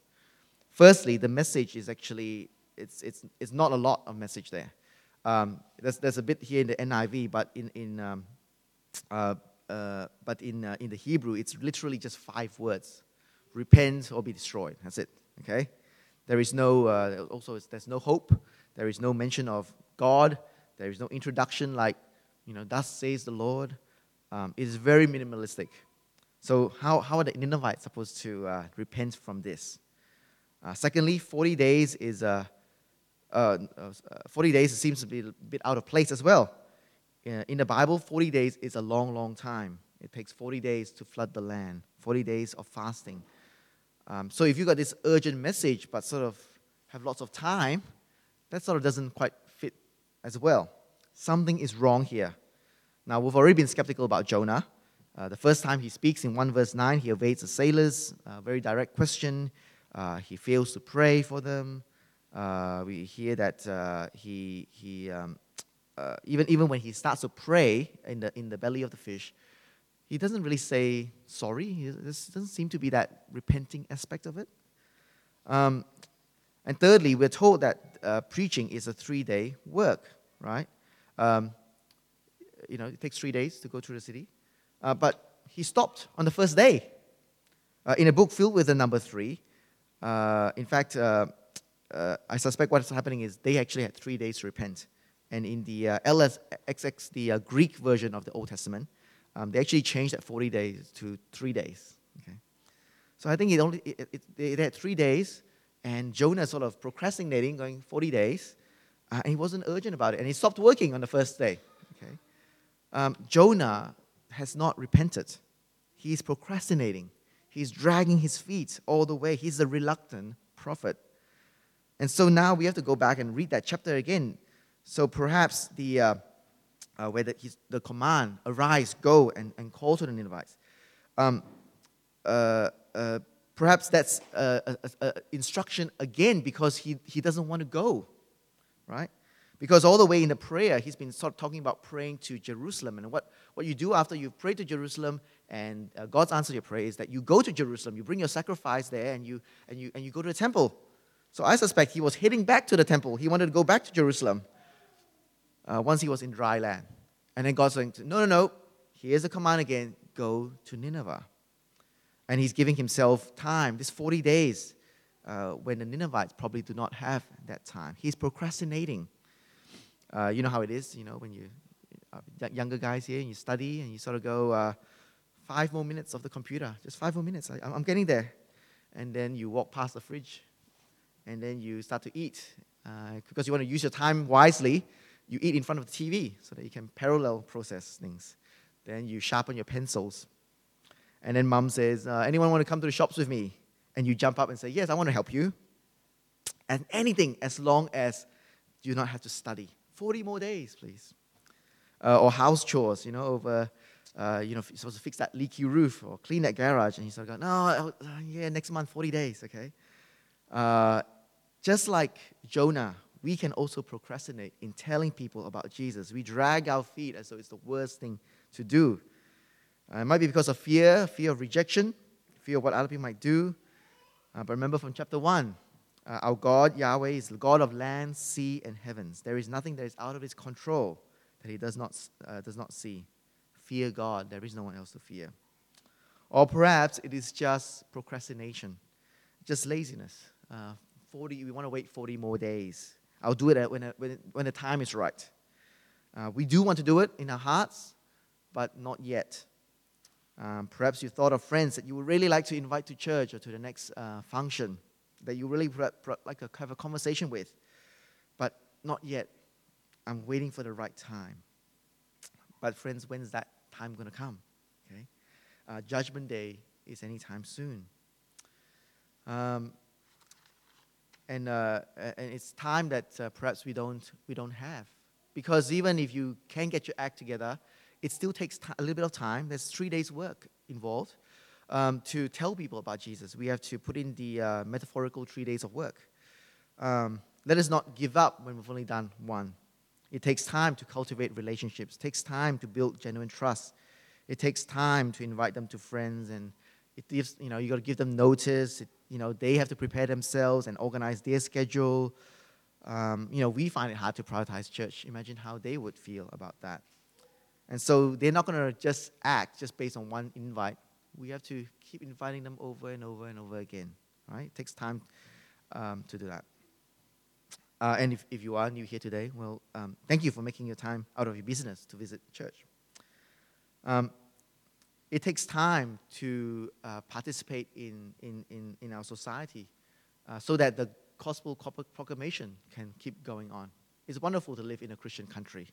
Firstly, 0.70 1.18
the 1.18 1.28
message 1.28 1.76
is 1.76 1.90
actually, 1.90 2.52
it's, 2.78 3.02
it's, 3.02 3.26
it's 3.40 3.52
not 3.52 3.72
a 3.72 3.76
lot 3.76 4.04
of 4.06 4.16
message 4.16 4.52
there. 4.52 4.72
Um, 5.24 5.60
there's, 5.82 5.98
there's 5.98 6.18
a 6.18 6.24
bit 6.24 6.42
here 6.42 6.62
in 6.62 6.68
the 6.68 6.76
NIV, 6.76 7.32
but 7.32 7.52
in, 7.56 7.72
in, 7.76 8.00
um, 8.00 8.26
uh, 9.10 9.36
uh, 9.70 10.08
but 10.26 10.42
in, 10.42 10.66
uh, 10.66 10.76
in 10.80 10.90
the 10.90 10.96
Hebrew, 10.96 11.34
it's 11.34 11.56
literally 11.62 11.98
just 11.98 12.18
five 12.18 12.58
words 12.60 13.04
repent 13.54 14.12
or 14.12 14.24
be 14.24 14.34
destroyed. 14.34 14.78
That's 14.84 14.98
it, 14.98 15.10
okay? 15.42 15.70
There 16.28 16.40
is 16.40 16.54
no, 16.54 16.88
uh, 16.88 17.28
also, 17.30 17.60
there's 17.60 17.88
no 17.88 18.00
hope. 18.00 18.34
There 18.76 18.88
is 18.88 19.02
no 19.02 19.14
mention 19.14 19.48
of 19.48 19.72
God. 19.98 20.38
There 20.78 20.90
is 20.90 21.00
no 21.00 21.08
introduction 21.10 21.76
like, 21.76 21.98
you 22.46 22.54
know, 22.54 22.64
thus 22.64 22.90
says 22.90 23.24
the 23.24 23.32
Lord. 23.32 23.78
Um, 24.32 24.54
it 24.58 24.64
is 24.64 24.78
very 24.78 25.08
minimalistic. 25.08 25.68
So, 26.40 26.74
how, 26.80 27.02
how 27.02 27.20
are 27.20 27.24
the 27.24 27.34
Ninevites 27.34 27.84
supposed 27.84 28.18
to 28.22 28.48
uh, 28.48 28.64
repent 28.76 29.16
from 29.16 29.42
this? 29.42 29.78
Uh, 30.64 30.74
secondly, 30.74 31.18
40 31.18 31.56
days 31.56 31.96
is 31.96 32.24
uh, 32.24 32.46
uh, 33.32 33.58
uh 33.78 33.92
40 34.28 34.52
days 34.52 34.78
seems 34.78 35.00
to 35.02 35.08
be 35.08 35.20
a 35.20 35.32
bit 35.50 35.62
out 35.66 35.78
of 35.78 35.86
place 35.86 36.12
as 36.12 36.24
well. 36.24 36.52
In 37.24 37.58
the 37.58 37.66
Bible, 37.66 38.00
40 38.00 38.32
days 38.32 38.58
is 38.58 38.76
a 38.76 38.82
long, 38.82 39.14
long 39.14 39.36
time. 39.36 39.78
It 40.00 40.12
takes 40.12 40.32
40 40.32 40.60
days 40.60 40.92
to 40.94 41.06
flood 41.06 41.34
the 41.34 41.42
land, 41.42 41.84
40 42.00 42.24
days 42.24 42.54
of 42.56 42.66
fasting. 42.66 43.22
Um, 44.08 44.32
so 44.32 44.46
if 44.46 44.58
you 44.58 44.66
got 44.66 44.78
this 44.78 44.94
urgent 45.06 45.38
message 45.38 45.90
but 45.92 46.04
sort 46.04 46.24
of 46.24 46.38
have 46.88 47.04
lots 47.04 47.22
of 47.22 47.32
time, 47.32 47.84
that 48.50 48.64
sort 48.64 48.78
of 48.78 48.84
doesn't 48.84 49.12
quite 49.12 49.34
fit 49.56 49.74
as 50.24 50.38
well. 50.38 50.70
Something 51.14 51.60
is 51.60 51.76
wrong 51.76 52.04
here. 52.04 52.36
Now, 53.06 53.20
we've 53.20 53.36
already 53.36 53.54
been 53.54 53.68
skeptical 53.68 54.06
about 54.06 54.26
Jonah. 54.26 54.66
Uh, 55.16 55.28
the 55.28 55.38
first 55.38 55.64
time 55.64 55.80
he 55.80 55.90
speaks 55.90 56.24
in 56.26 56.36
1 56.36 56.52
verse 56.52 56.74
9, 56.74 57.00
he 57.00 57.10
evades 57.10 57.42
the 57.42 57.48
sailors, 57.48 58.14
a 58.26 58.42
very 58.42 58.62
direct 58.62 58.96
question. 58.96 59.52
Uh, 59.94 60.18
he 60.18 60.36
fails 60.36 60.72
to 60.74 60.80
pray 60.80 61.22
for 61.22 61.42
them. 61.42 61.84
Uh, 62.34 62.84
we 62.86 63.04
hear 63.04 63.36
that 63.36 63.68
uh, 63.68 64.08
he, 64.14 64.68
he 64.72 65.12
um, 65.12 65.38
uh, 65.98 66.16
even, 66.24 66.50
even 66.50 66.68
when 66.68 66.80
he 66.80 66.92
starts 66.94 67.22
to 67.22 67.30
pray 67.30 67.92
in 68.08 68.22
the, 68.22 68.32
in 68.38 68.50
the 68.50 68.58
belly 68.58 68.84
of 68.84 68.90
the 68.90 68.98
fish, 68.98 69.34
he 70.08 70.18
doesn't 70.18 70.42
really 70.42 70.58
say 70.58 71.12
sorry. 71.28 71.74
There 71.90 72.04
doesn't 72.04 72.48
seem 72.48 72.70
to 72.70 72.80
be 72.80 72.90
that 72.90 73.24
repenting 73.32 73.86
aspect 73.90 74.26
of 74.26 74.38
it. 74.38 74.48
Um, 75.46 75.86
and 76.66 76.80
thirdly, 76.80 77.16
we're 77.16 77.30
told 77.30 77.62
that 77.62 77.98
uh, 78.04 78.22
preaching 78.22 78.70
is 78.70 78.88
a 78.88 78.94
three 78.94 79.24
day 79.24 79.56
work, 79.66 80.10
right? 80.40 80.68
Um, 81.18 81.52
you 82.70 82.78
know, 82.78 82.86
it 82.86 83.02
takes 83.02 83.18
three 83.18 83.32
days 83.32 83.60
to 83.60 83.68
go 83.68 83.80
through 83.80 83.96
the 83.96 84.02
city. 84.02 84.28
Uh, 84.82 84.94
but 84.94 85.40
he 85.50 85.64
stopped 85.64 86.08
on 86.18 86.26
the 86.26 86.32
first 86.32 86.56
day. 86.56 86.92
Uh, 87.86 87.96
in 87.98 88.08
a 88.08 88.14
book 88.14 88.32
filled 88.32 88.54
with 88.54 88.68
the 88.68 88.76
number 88.76 89.00
three, 89.00 89.42
in 90.02 90.66
fact, 90.66 90.96
uh, 91.94 91.98
uh, 91.98 92.18
I 92.30 92.38
suspect 92.38 92.72
what's 92.72 92.90
happening 92.90 93.22
is 93.22 93.38
they 93.38 93.58
actually 93.58 93.84
had 93.84 93.96
three 93.96 94.18
days 94.18 94.40
to 94.40 94.48
repent. 94.48 94.88
And 95.32 95.46
in 95.46 95.64
the 95.64 95.86
LXX, 96.06 97.10
the 97.12 97.40
Greek 97.40 97.78
version 97.78 98.14
of 98.14 98.26
the 98.26 98.32
Old 98.32 98.50
Testament, 98.50 98.88
um, 99.36 99.52
they 99.52 99.60
actually 99.60 99.82
changed 99.82 100.14
that 100.14 100.24
40 100.24 100.50
days 100.50 100.92
to 100.96 101.18
three 101.32 101.54
days. 101.54 101.98
Okay? 102.22 102.38
So 103.18 103.30
I 103.30 103.36
think 103.38 103.52
it 103.52 103.60
only, 103.60 103.82
it, 103.86 104.10
it, 104.12 104.22
they 104.36 104.62
had 104.62 104.74
three 104.74 104.96
days 104.96 105.44
and 105.84 106.14
Jonah 106.14 106.46
sort 106.46 106.64
of 106.64 106.80
procrastinating, 106.80 107.58
going 107.58 107.82
40 107.82 108.12
days, 108.12 108.56
uh, 109.12 109.22
and 109.24 109.32
he 109.32 109.36
wasn't 109.36 109.64
urgent 109.68 109.94
about 109.94 110.14
it. 110.14 110.20
And 110.20 110.28
he 110.28 110.34
stopped 110.34 110.60
working 110.60 110.94
on 110.94 111.02
the 111.02 111.08
first 111.08 111.38
day. 111.38 111.60
Okay? 111.96 112.18
Um, 112.94 113.16
Jonah 113.28 113.96
has 114.30 114.56
not 114.56 114.78
repented. 114.78 115.36
He's 115.96 116.22
procrastinating. 116.22 117.10
He's 117.50 117.72
dragging 117.72 118.20
his 118.20 118.38
feet 118.38 118.80
all 118.86 119.06
the 119.06 119.16
way. 119.16 119.36
He's 119.36 119.60
a 119.60 119.68
reluctant 119.68 120.36
prophet. 120.56 120.98
And 122.02 122.12
so 122.12 122.28
now 122.28 122.54
we 122.56 122.66
have 122.66 122.74
to 122.74 122.82
go 122.82 122.98
back 122.98 123.20
and 123.20 123.34
read 123.34 123.52
that 123.52 123.64
chapter 123.64 123.96
again. 123.96 124.38
So 124.84 125.08
perhaps 125.08 125.70
the, 125.78 126.02
uh, 126.02 126.16
uh, 126.98 127.08
where 127.10 127.24
the, 127.24 127.36
his, 127.40 127.56
the 127.70 127.80
command, 127.80 128.40
arise, 128.46 128.96
go, 129.02 129.30
and, 129.30 129.54
and 129.58 129.72
call 129.72 129.96
to 129.98 130.06
the 130.06 130.12
Ninevites. 130.12 130.58
Um, 131.18 131.44
uh, 132.26 132.72
uh 132.94 133.20
Perhaps 133.62 133.90
that's 133.90 134.22
an 134.34 134.78
instruction 135.32 135.92
again 136.00 136.40
because 136.40 136.78
he, 136.78 136.98
he 137.04 137.22
doesn't 137.22 137.48
want 137.48 137.60
to 137.60 137.66
go, 137.66 138.08
right? 138.88 139.12
Because 139.60 139.86
all 139.86 140.00
the 140.00 140.06
way 140.08 140.24
in 140.24 140.30
the 140.30 140.36
prayer, 140.36 140.80
he's 140.80 140.96
been 140.96 141.12
sort 141.12 141.34
of 141.34 141.38
talking 141.38 141.60
about 141.60 141.84
praying 141.84 142.18
to 142.20 142.40
Jerusalem. 142.40 142.98
And 142.98 143.12
what, 143.12 143.30
what 143.54 143.68
you 143.68 143.76
do 143.76 143.94
after 143.94 144.16
you 144.16 144.32
pray 144.32 144.56
to 144.56 144.66
Jerusalem 144.66 145.22
and 145.48 145.92
uh, 145.96 146.08
God's 146.08 146.32
answer 146.32 146.48
to 146.48 146.54
your 146.54 146.64
prayer 146.64 146.86
is 146.86 146.98
that 146.98 147.10
you 147.10 147.22
go 147.22 147.44
to 147.44 147.52
Jerusalem, 147.52 147.96
you 147.96 148.04
bring 148.04 148.18
your 148.18 148.30
sacrifice 148.30 148.90
there, 148.90 149.14
and 149.14 149.28
you, 149.28 149.40
and, 149.70 149.80
you, 149.80 149.92
and 149.94 150.04
you 150.04 150.10
go 150.10 150.24
to 150.24 150.28
the 150.28 150.34
temple. 150.34 150.76
So 151.32 151.44
I 151.44 151.56
suspect 151.56 151.94
he 151.94 152.02
was 152.02 152.16
heading 152.16 152.44
back 152.44 152.68
to 152.68 152.78
the 152.78 152.84
temple. 152.84 153.16
He 153.16 153.28
wanted 153.28 153.46
to 153.48 153.52
go 153.52 153.64
back 153.64 153.84
to 153.86 153.92
Jerusalem 153.92 154.44
uh, 155.66 155.82
once 155.82 156.02
he 156.02 156.10
was 156.10 156.22
in 156.22 156.32
dry 156.32 156.60
land. 156.60 156.86
And 157.36 157.46
then 157.46 157.54
God's 157.54 157.76
saying, 157.76 157.94
No, 158.04 158.20
no, 158.20 158.26
no. 158.26 158.52
Here's 158.94 159.24
the 159.24 159.30
command 159.30 159.62
again 159.62 159.96
go 160.14 160.52
to 160.66 160.78
Nineveh. 160.78 161.26
And 162.28 162.40
he's 162.40 162.54
giving 162.54 162.76
himself 162.76 163.36
time, 163.36 163.78
this 163.78 163.90
40 163.90 164.22
days, 164.22 164.74
uh, 165.26 165.52
when 165.52 165.80
the 165.80 165.86
Ninevites 165.86 166.34
probably 166.34 166.62
do 166.62 166.74
not 166.74 166.94
have 166.94 167.26
that 167.48 167.66
time. 167.66 167.96
He's 167.98 168.16
procrastinating. 168.16 169.08
Uh, 170.12 170.28
you 170.28 170.44
know 170.44 170.50
how 170.50 170.62
it 170.62 170.72
is, 170.72 170.96
you 170.96 171.04
know, 171.04 171.14
when 171.14 171.32
you 171.32 171.50
uh, 172.14 172.20
younger 172.54 172.78
guys 172.78 173.06
here 173.06 173.20
and 173.20 173.28
you 173.28 173.34
study 173.34 173.82
and 173.82 173.92
you 173.92 173.98
sort 173.98 174.16
of 174.16 174.24
go 174.24 174.52
uh, 174.52 174.74
five 175.48 175.72
more 175.72 175.86
minutes 175.86 176.14
of 176.14 176.24
the 176.24 176.30
computer, 176.30 176.76
just 176.84 176.98
five 176.98 177.16
more 177.16 177.24
minutes. 177.24 177.50
I, 177.50 177.60
I'm 177.64 177.84
getting 177.84 178.06
there, 178.06 178.34
and 178.94 179.14
then 179.14 179.36
you 179.36 179.50
walk 179.50 179.72
past 179.72 179.94
the 179.94 180.02
fridge, 180.02 180.44
and 181.26 181.42
then 181.42 181.62
you 181.62 181.82
start 181.82 182.02
to 182.04 182.12
eat 182.18 182.46
uh, 182.86 183.22
because 183.28 183.48
you 183.48 183.54
want 183.54 183.64
to 183.64 183.70
use 183.70 183.84
your 183.84 183.90
time 183.90 184.28
wisely. 184.28 184.86
You 185.28 185.40
eat 185.42 185.56
in 185.56 185.64
front 185.64 185.80
of 185.80 185.86
the 185.86 185.92
TV 185.92 186.34
so 186.42 186.56
that 186.56 186.64
you 186.64 186.70
can 186.70 186.90
parallel 186.96 187.40
process 187.42 187.98
things. 188.02 188.36
Then 188.86 189.08
you 189.08 189.20
sharpen 189.20 189.56
your 189.56 189.66
pencils, 189.66 190.26
and 191.22 191.38
then 191.38 191.48
mom 191.48 191.70
says, 191.70 192.08
uh, 192.08 192.24
"Anyone 192.28 192.52
want 192.52 192.62
to 192.62 192.70
come 192.70 192.82
to 192.82 192.88
the 192.88 192.92
shops 192.92 193.18
with 193.18 193.30
me?" 193.30 193.56
And 193.96 194.08
you 194.08 194.16
jump 194.16 194.40
up 194.40 194.50
and 194.50 194.60
say, 194.60 194.70
"Yes, 194.70 194.90
I 194.90 194.94
want 194.96 195.08
to 195.08 195.14
help 195.14 195.32
you." 195.32 195.54
And 196.68 196.86
anything 196.92 197.38
as 197.42 197.60
long 197.60 197.90
as 197.94 198.26
you 198.82 198.94
do 198.94 198.96
not 198.96 199.10
have 199.10 199.22
to 199.22 199.30
study 199.30 199.70
40 199.96 200.24
more 200.24 200.40
days, 200.40 200.76
please. 200.76 201.14
Uh, 202.04 202.20
or 202.20 202.32
house 202.32 202.64
chores, 202.64 203.06
you 203.06 203.12
know, 203.12 203.26
over, 203.26 203.70
uh, 204.18 204.42
you 204.44 204.56
know, 204.56 204.62
supposed 204.62 204.96
to 204.96 205.02
fix 205.02 205.18
that 205.18 205.36
leaky 205.36 205.66
roof 205.66 206.04
or 206.04 206.18
clean 206.18 206.42
that 206.42 206.56
garage. 206.56 206.98
And 206.98 207.06
he's 207.06 207.18
going, 207.18 207.40
no, 207.40 207.48
uh, 207.48 207.92
yeah, 208.26 208.50
next 208.50 208.72
month, 208.72 208.90
40 208.90 209.12
days, 209.12 209.44
okay? 209.44 209.72
Uh, 210.52 211.02
just 211.62 211.88
like 211.88 212.20
Jonah, 212.46 212.96
we 213.24 213.38
can 213.38 213.52
also 213.54 213.82
procrastinate 213.82 214.54
in 214.62 214.74
telling 214.74 215.12
people 215.12 215.46
about 215.46 215.70
Jesus. 215.70 216.12
We 216.12 216.24
drag 216.24 216.68
our 216.68 216.84
feet 216.84 217.16
as 217.16 217.30
though 217.30 217.38
it's 217.38 217.50
the 217.50 217.56
worst 217.58 218.00
thing 218.00 218.20
to 218.54 218.64
do. 218.64 219.00
Uh, 219.94 220.00
it 220.00 220.06
might 220.06 220.20
be 220.20 220.28
because 220.28 220.48
of 220.48 220.58
fear, 220.58 221.08
fear 221.08 221.32
of 221.32 221.40
rejection, 221.40 221.94
fear 222.42 222.58
of 222.58 222.64
what 222.64 222.74
other 222.74 222.88
people 222.88 223.02
might 223.02 223.20
do. 223.20 223.54
Uh, 224.34 224.44
but 224.44 224.54
remember 224.54 224.78
from 224.78 224.94
chapter 224.94 225.20
1, 225.20 225.56
uh, 226.08 226.20
our 226.24 226.36
God, 226.36 226.78
Yahweh, 226.78 227.10
is 227.10 227.30
the 227.30 227.38
God 227.38 227.62
of 227.62 227.74
land, 227.74 228.18
sea, 228.18 228.62
and 228.66 228.76
heavens. 228.76 229.22
There 229.22 229.38
is 229.38 229.48
nothing 229.48 229.76
that 229.76 229.84
is 229.84 229.96
out 230.00 230.16
of 230.16 230.22
his 230.22 230.34
control 230.34 231.02
that 231.42 231.50
he 231.50 231.58
does 231.58 231.78
not, 231.78 231.96
uh, 232.28 232.42
does 232.42 232.58
not 232.58 232.74
see. 232.74 233.06
Fear 233.64 233.92
God. 233.92 234.30
There 234.30 234.44
is 234.44 234.56
no 234.56 234.64
one 234.64 234.76
else 234.76 234.92
to 234.94 235.00
fear. 235.00 235.32
Or 236.30 236.48
perhaps 236.48 237.00
it 237.04 237.14
is 237.14 237.32
just 237.32 237.92
procrastination, 237.92 238.78
just 239.46 239.66
laziness. 239.66 240.31
Uh, 240.52 240.74
40, 241.12 241.46
we 241.46 241.52
want 241.52 241.66
to 241.66 241.70
wait 241.70 241.90
40 241.90 242.18
more 242.18 242.38
days. 242.38 242.96
I'll 243.22 243.34
do 243.34 243.50
it 243.50 243.72
when, 243.72 243.94
when, 243.98 244.20
when 244.34 244.46
the 244.46 244.52
time 244.52 244.82
is 244.82 244.94
right. 244.94 245.30
Uh, 246.16 246.30
we 246.34 246.46
do 246.46 246.62
want 246.62 246.78
to 246.78 246.84
do 246.84 247.00
it 247.00 247.12
in 247.18 247.30
our 247.30 247.38
hearts, 247.38 247.96
but 248.54 248.78
not 248.78 249.00
yet. 249.00 249.46
Um, 250.38 250.68
perhaps 250.68 251.04
you 251.04 251.10
thought 251.10 251.34
of 251.34 251.44
friends 251.44 251.76
that 251.76 251.86
you 251.86 251.96
would 251.96 252.08
really 252.08 252.28
like 252.28 252.46
to 252.46 252.58
invite 252.58 252.88
to 252.88 252.96
church 252.96 253.34
or 253.34 253.40
to 253.40 253.50
the 253.50 253.60
next 253.60 253.92
uh, 253.96 254.22
function 254.24 254.78
that 255.24 255.36
you 255.36 255.48
really 255.48 255.70
like 256.26 256.40
to 256.40 256.50
have 256.58 256.72
a 256.72 256.76
conversation 256.76 257.30
with, 257.30 257.54
but 258.38 258.58
not 258.84 259.00
yet. 259.04 259.28
I'm 260.08 260.26
waiting 260.26 260.52
for 260.52 260.64
the 260.64 260.74
right 260.74 260.96
time. 260.98 261.38
But 262.60 262.76
friends, 262.76 263.08
when's 263.08 263.32
that 263.32 263.48
time 263.72 263.96
going 263.96 264.10
to 264.10 264.16
come? 264.16 264.40
Okay, 264.92 265.06
uh, 265.68 265.82
Judgment 265.82 266.28
Day 266.28 266.60
is 266.86 267.04
anytime 267.04 267.44
soon. 267.44 267.86
Um, 269.28 269.74
and, 271.32 271.48
uh, 271.48 271.82
and 272.18 272.34
it's 272.34 272.52
time 272.52 272.90
that 272.90 273.08
uh, 273.20 273.30
perhaps 273.30 273.64
we 273.64 273.72
don't, 273.72 274.12
we 274.28 274.34
don't 274.36 274.52
have. 274.52 274.86
Because 275.34 275.72
even 275.72 275.98
if 275.98 276.14
you 276.14 276.36
can 276.50 276.68
get 276.68 276.88
your 276.88 276.96
act 276.98 277.18
together, 277.18 277.58
it 278.02 278.12
still 278.12 278.34
takes 278.34 278.58
t- 278.58 278.74
a 278.78 278.82
little 278.82 278.96
bit 278.96 279.06
of 279.06 279.14
time. 279.14 279.48
There's 279.48 279.68
three 279.68 279.88
days' 279.88 280.12
work 280.12 280.50
involved 280.68 281.16
um, 281.70 282.02
to 282.06 282.28
tell 282.28 282.54
people 282.54 282.80
about 282.80 283.00
Jesus. 283.00 283.34
We 283.34 283.48
have 283.48 283.62
to 283.62 283.80
put 283.80 283.96
in 283.96 284.14
the 284.16 284.42
uh, 284.42 284.64
metaphorical 284.66 285.24
three 285.24 285.46
days 285.46 285.64
of 285.64 285.74
work. 285.74 286.02
Um, 286.80 287.22
let 287.46 287.58
us 287.58 287.70
not 287.70 287.96
give 287.96 288.18
up 288.18 288.46
when 288.46 288.58
we've 288.58 288.70
only 288.70 288.84
done 288.84 289.12
one. 289.26 289.54
It 290.12 290.22
takes 290.22 290.44
time 290.44 290.76
to 290.76 290.86
cultivate 290.86 291.36
relationships. 291.38 291.96
It 291.96 292.00
takes 292.00 292.22
time 292.22 292.58
to 292.58 292.68
build 292.68 293.00
genuine 293.00 293.30
trust. 293.30 293.74
It 294.28 294.38
takes 294.38 294.66
time 294.66 295.14
to 295.14 295.24
invite 295.24 295.54
them 295.54 295.68
to 295.68 295.78
friends, 295.78 296.30
and 296.30 296.52
it 297.02 297.08
gives 297.08 297.36
you 297.40 297.50
know 297.50 297.58
you 297.58 297.70
got 297.70 297.76
to 297.76 297.82
give 297.82 297.98
them 297.98 298.16
notice. 298.16 298.82
It, 298.82 298.90
you 299.10 299.18
know 299.18 299.34
they 299.34 299.56
have 299.56 299.70
to 299.70 299.76
prepare 299.76 300.08
themselves 300.08 300.68
and 300.68 300.78
organize 300.80 301.22
their 301.22 301.40
schedule. 301.40 302.16
Um, 302.86 303.30
you 303.32 303.42
know 303.42 303.50
we 303.50 303.70
find 303.70 303.92
it 303.92 303.98
hard 303.98 304.16
to 304.16 304.24
prioritize 304.24 304.72
church. 304.72 305.06
Imagine 305.06 305.38
how 305.38 305.58
they 305.58 305.78
would 305.78 305.98
feel 305.98 306.30
about 306.32 306.56
that. 306.62 306.82
And 307.70 307.82
so 307.82 308.16
they're 308.18 308.34
not 308.34 308.46
going 308.46 308.60
to 308.60 308.78
just 308.78 309.12
act 309.24 309.60
just 309.60 309.78
based 309.78 309.96
on 309.96 310.10
one 310.10 310.32
invite 310.36 310.78
we 311.18 311.30
have 311.30 311.44
to 311.44 311.66
keep 311.80 312.02
inviting 312.02 312.44
them 312.44 312.58
over 312.60 312.92
and 312.92 313.04
over 313.04 313.28
and 313.28 313.40
over 313.40 313.58
again. 313.58 313.94
Right? 314.28 314.46
It 314.46 314.56
takes 314.56 314.74
time 314.74 315.02
um, 315.74 316.04
to 316.08 316.18
do 316.18 316.28
that. 316.28 316.46
Uh, 317.80 317.96
and 317.98 318.14
if, 318.14 318.26
if 318.30 318.44
you 318.44 318.56
are 318.56 318.70
new 318.70 318.86
here 318.86 319.00
today, 319.00 319.32
well, 319.34 319.62
um, 319.74 319.98
thank 320.08 320.24
you 320.24 320.32
for 320.32 320.42
making 320.42 320.68
your 320.68 320.76
time 320.76 321.06
out 321.18 321.28
of 321.28 321.36
your 321.36 321.44
business 321.44 321.86
to 321.88 321.96
visit 321.96 322.22
church. 322.32 322.66
Um, 323.84 324.12
it 325.12 325.22
takes 325.22 325.46
time 325.46 326.00
to 326.10 326.72
uh, 326.86 327.02
participate 327.02 327.68
in, 327.76 328.14
in, 328.22 328.46
in, 328.50 328.78
in, 328.80 328.94
our 328.94 329.04
society 329.04 329.68
uh, 330.28 330.40
so 330.40 330.56
that 330.56 330.78
the 330.78 330.90
gospel 331.18 331.56
proclamation 331.94 332.56
can 332.74 332.94
keep 332.98 333.22
going 333.22 333.52
on. 333.52 333.70
It's 334.08 334.22
wonderful 334.22 334.56
to 334.56 334.64
live 334.64 334.82
in 334.82 334.92
a 334.92 334.96
Christian 334.96 335.28
country 335.28 335.68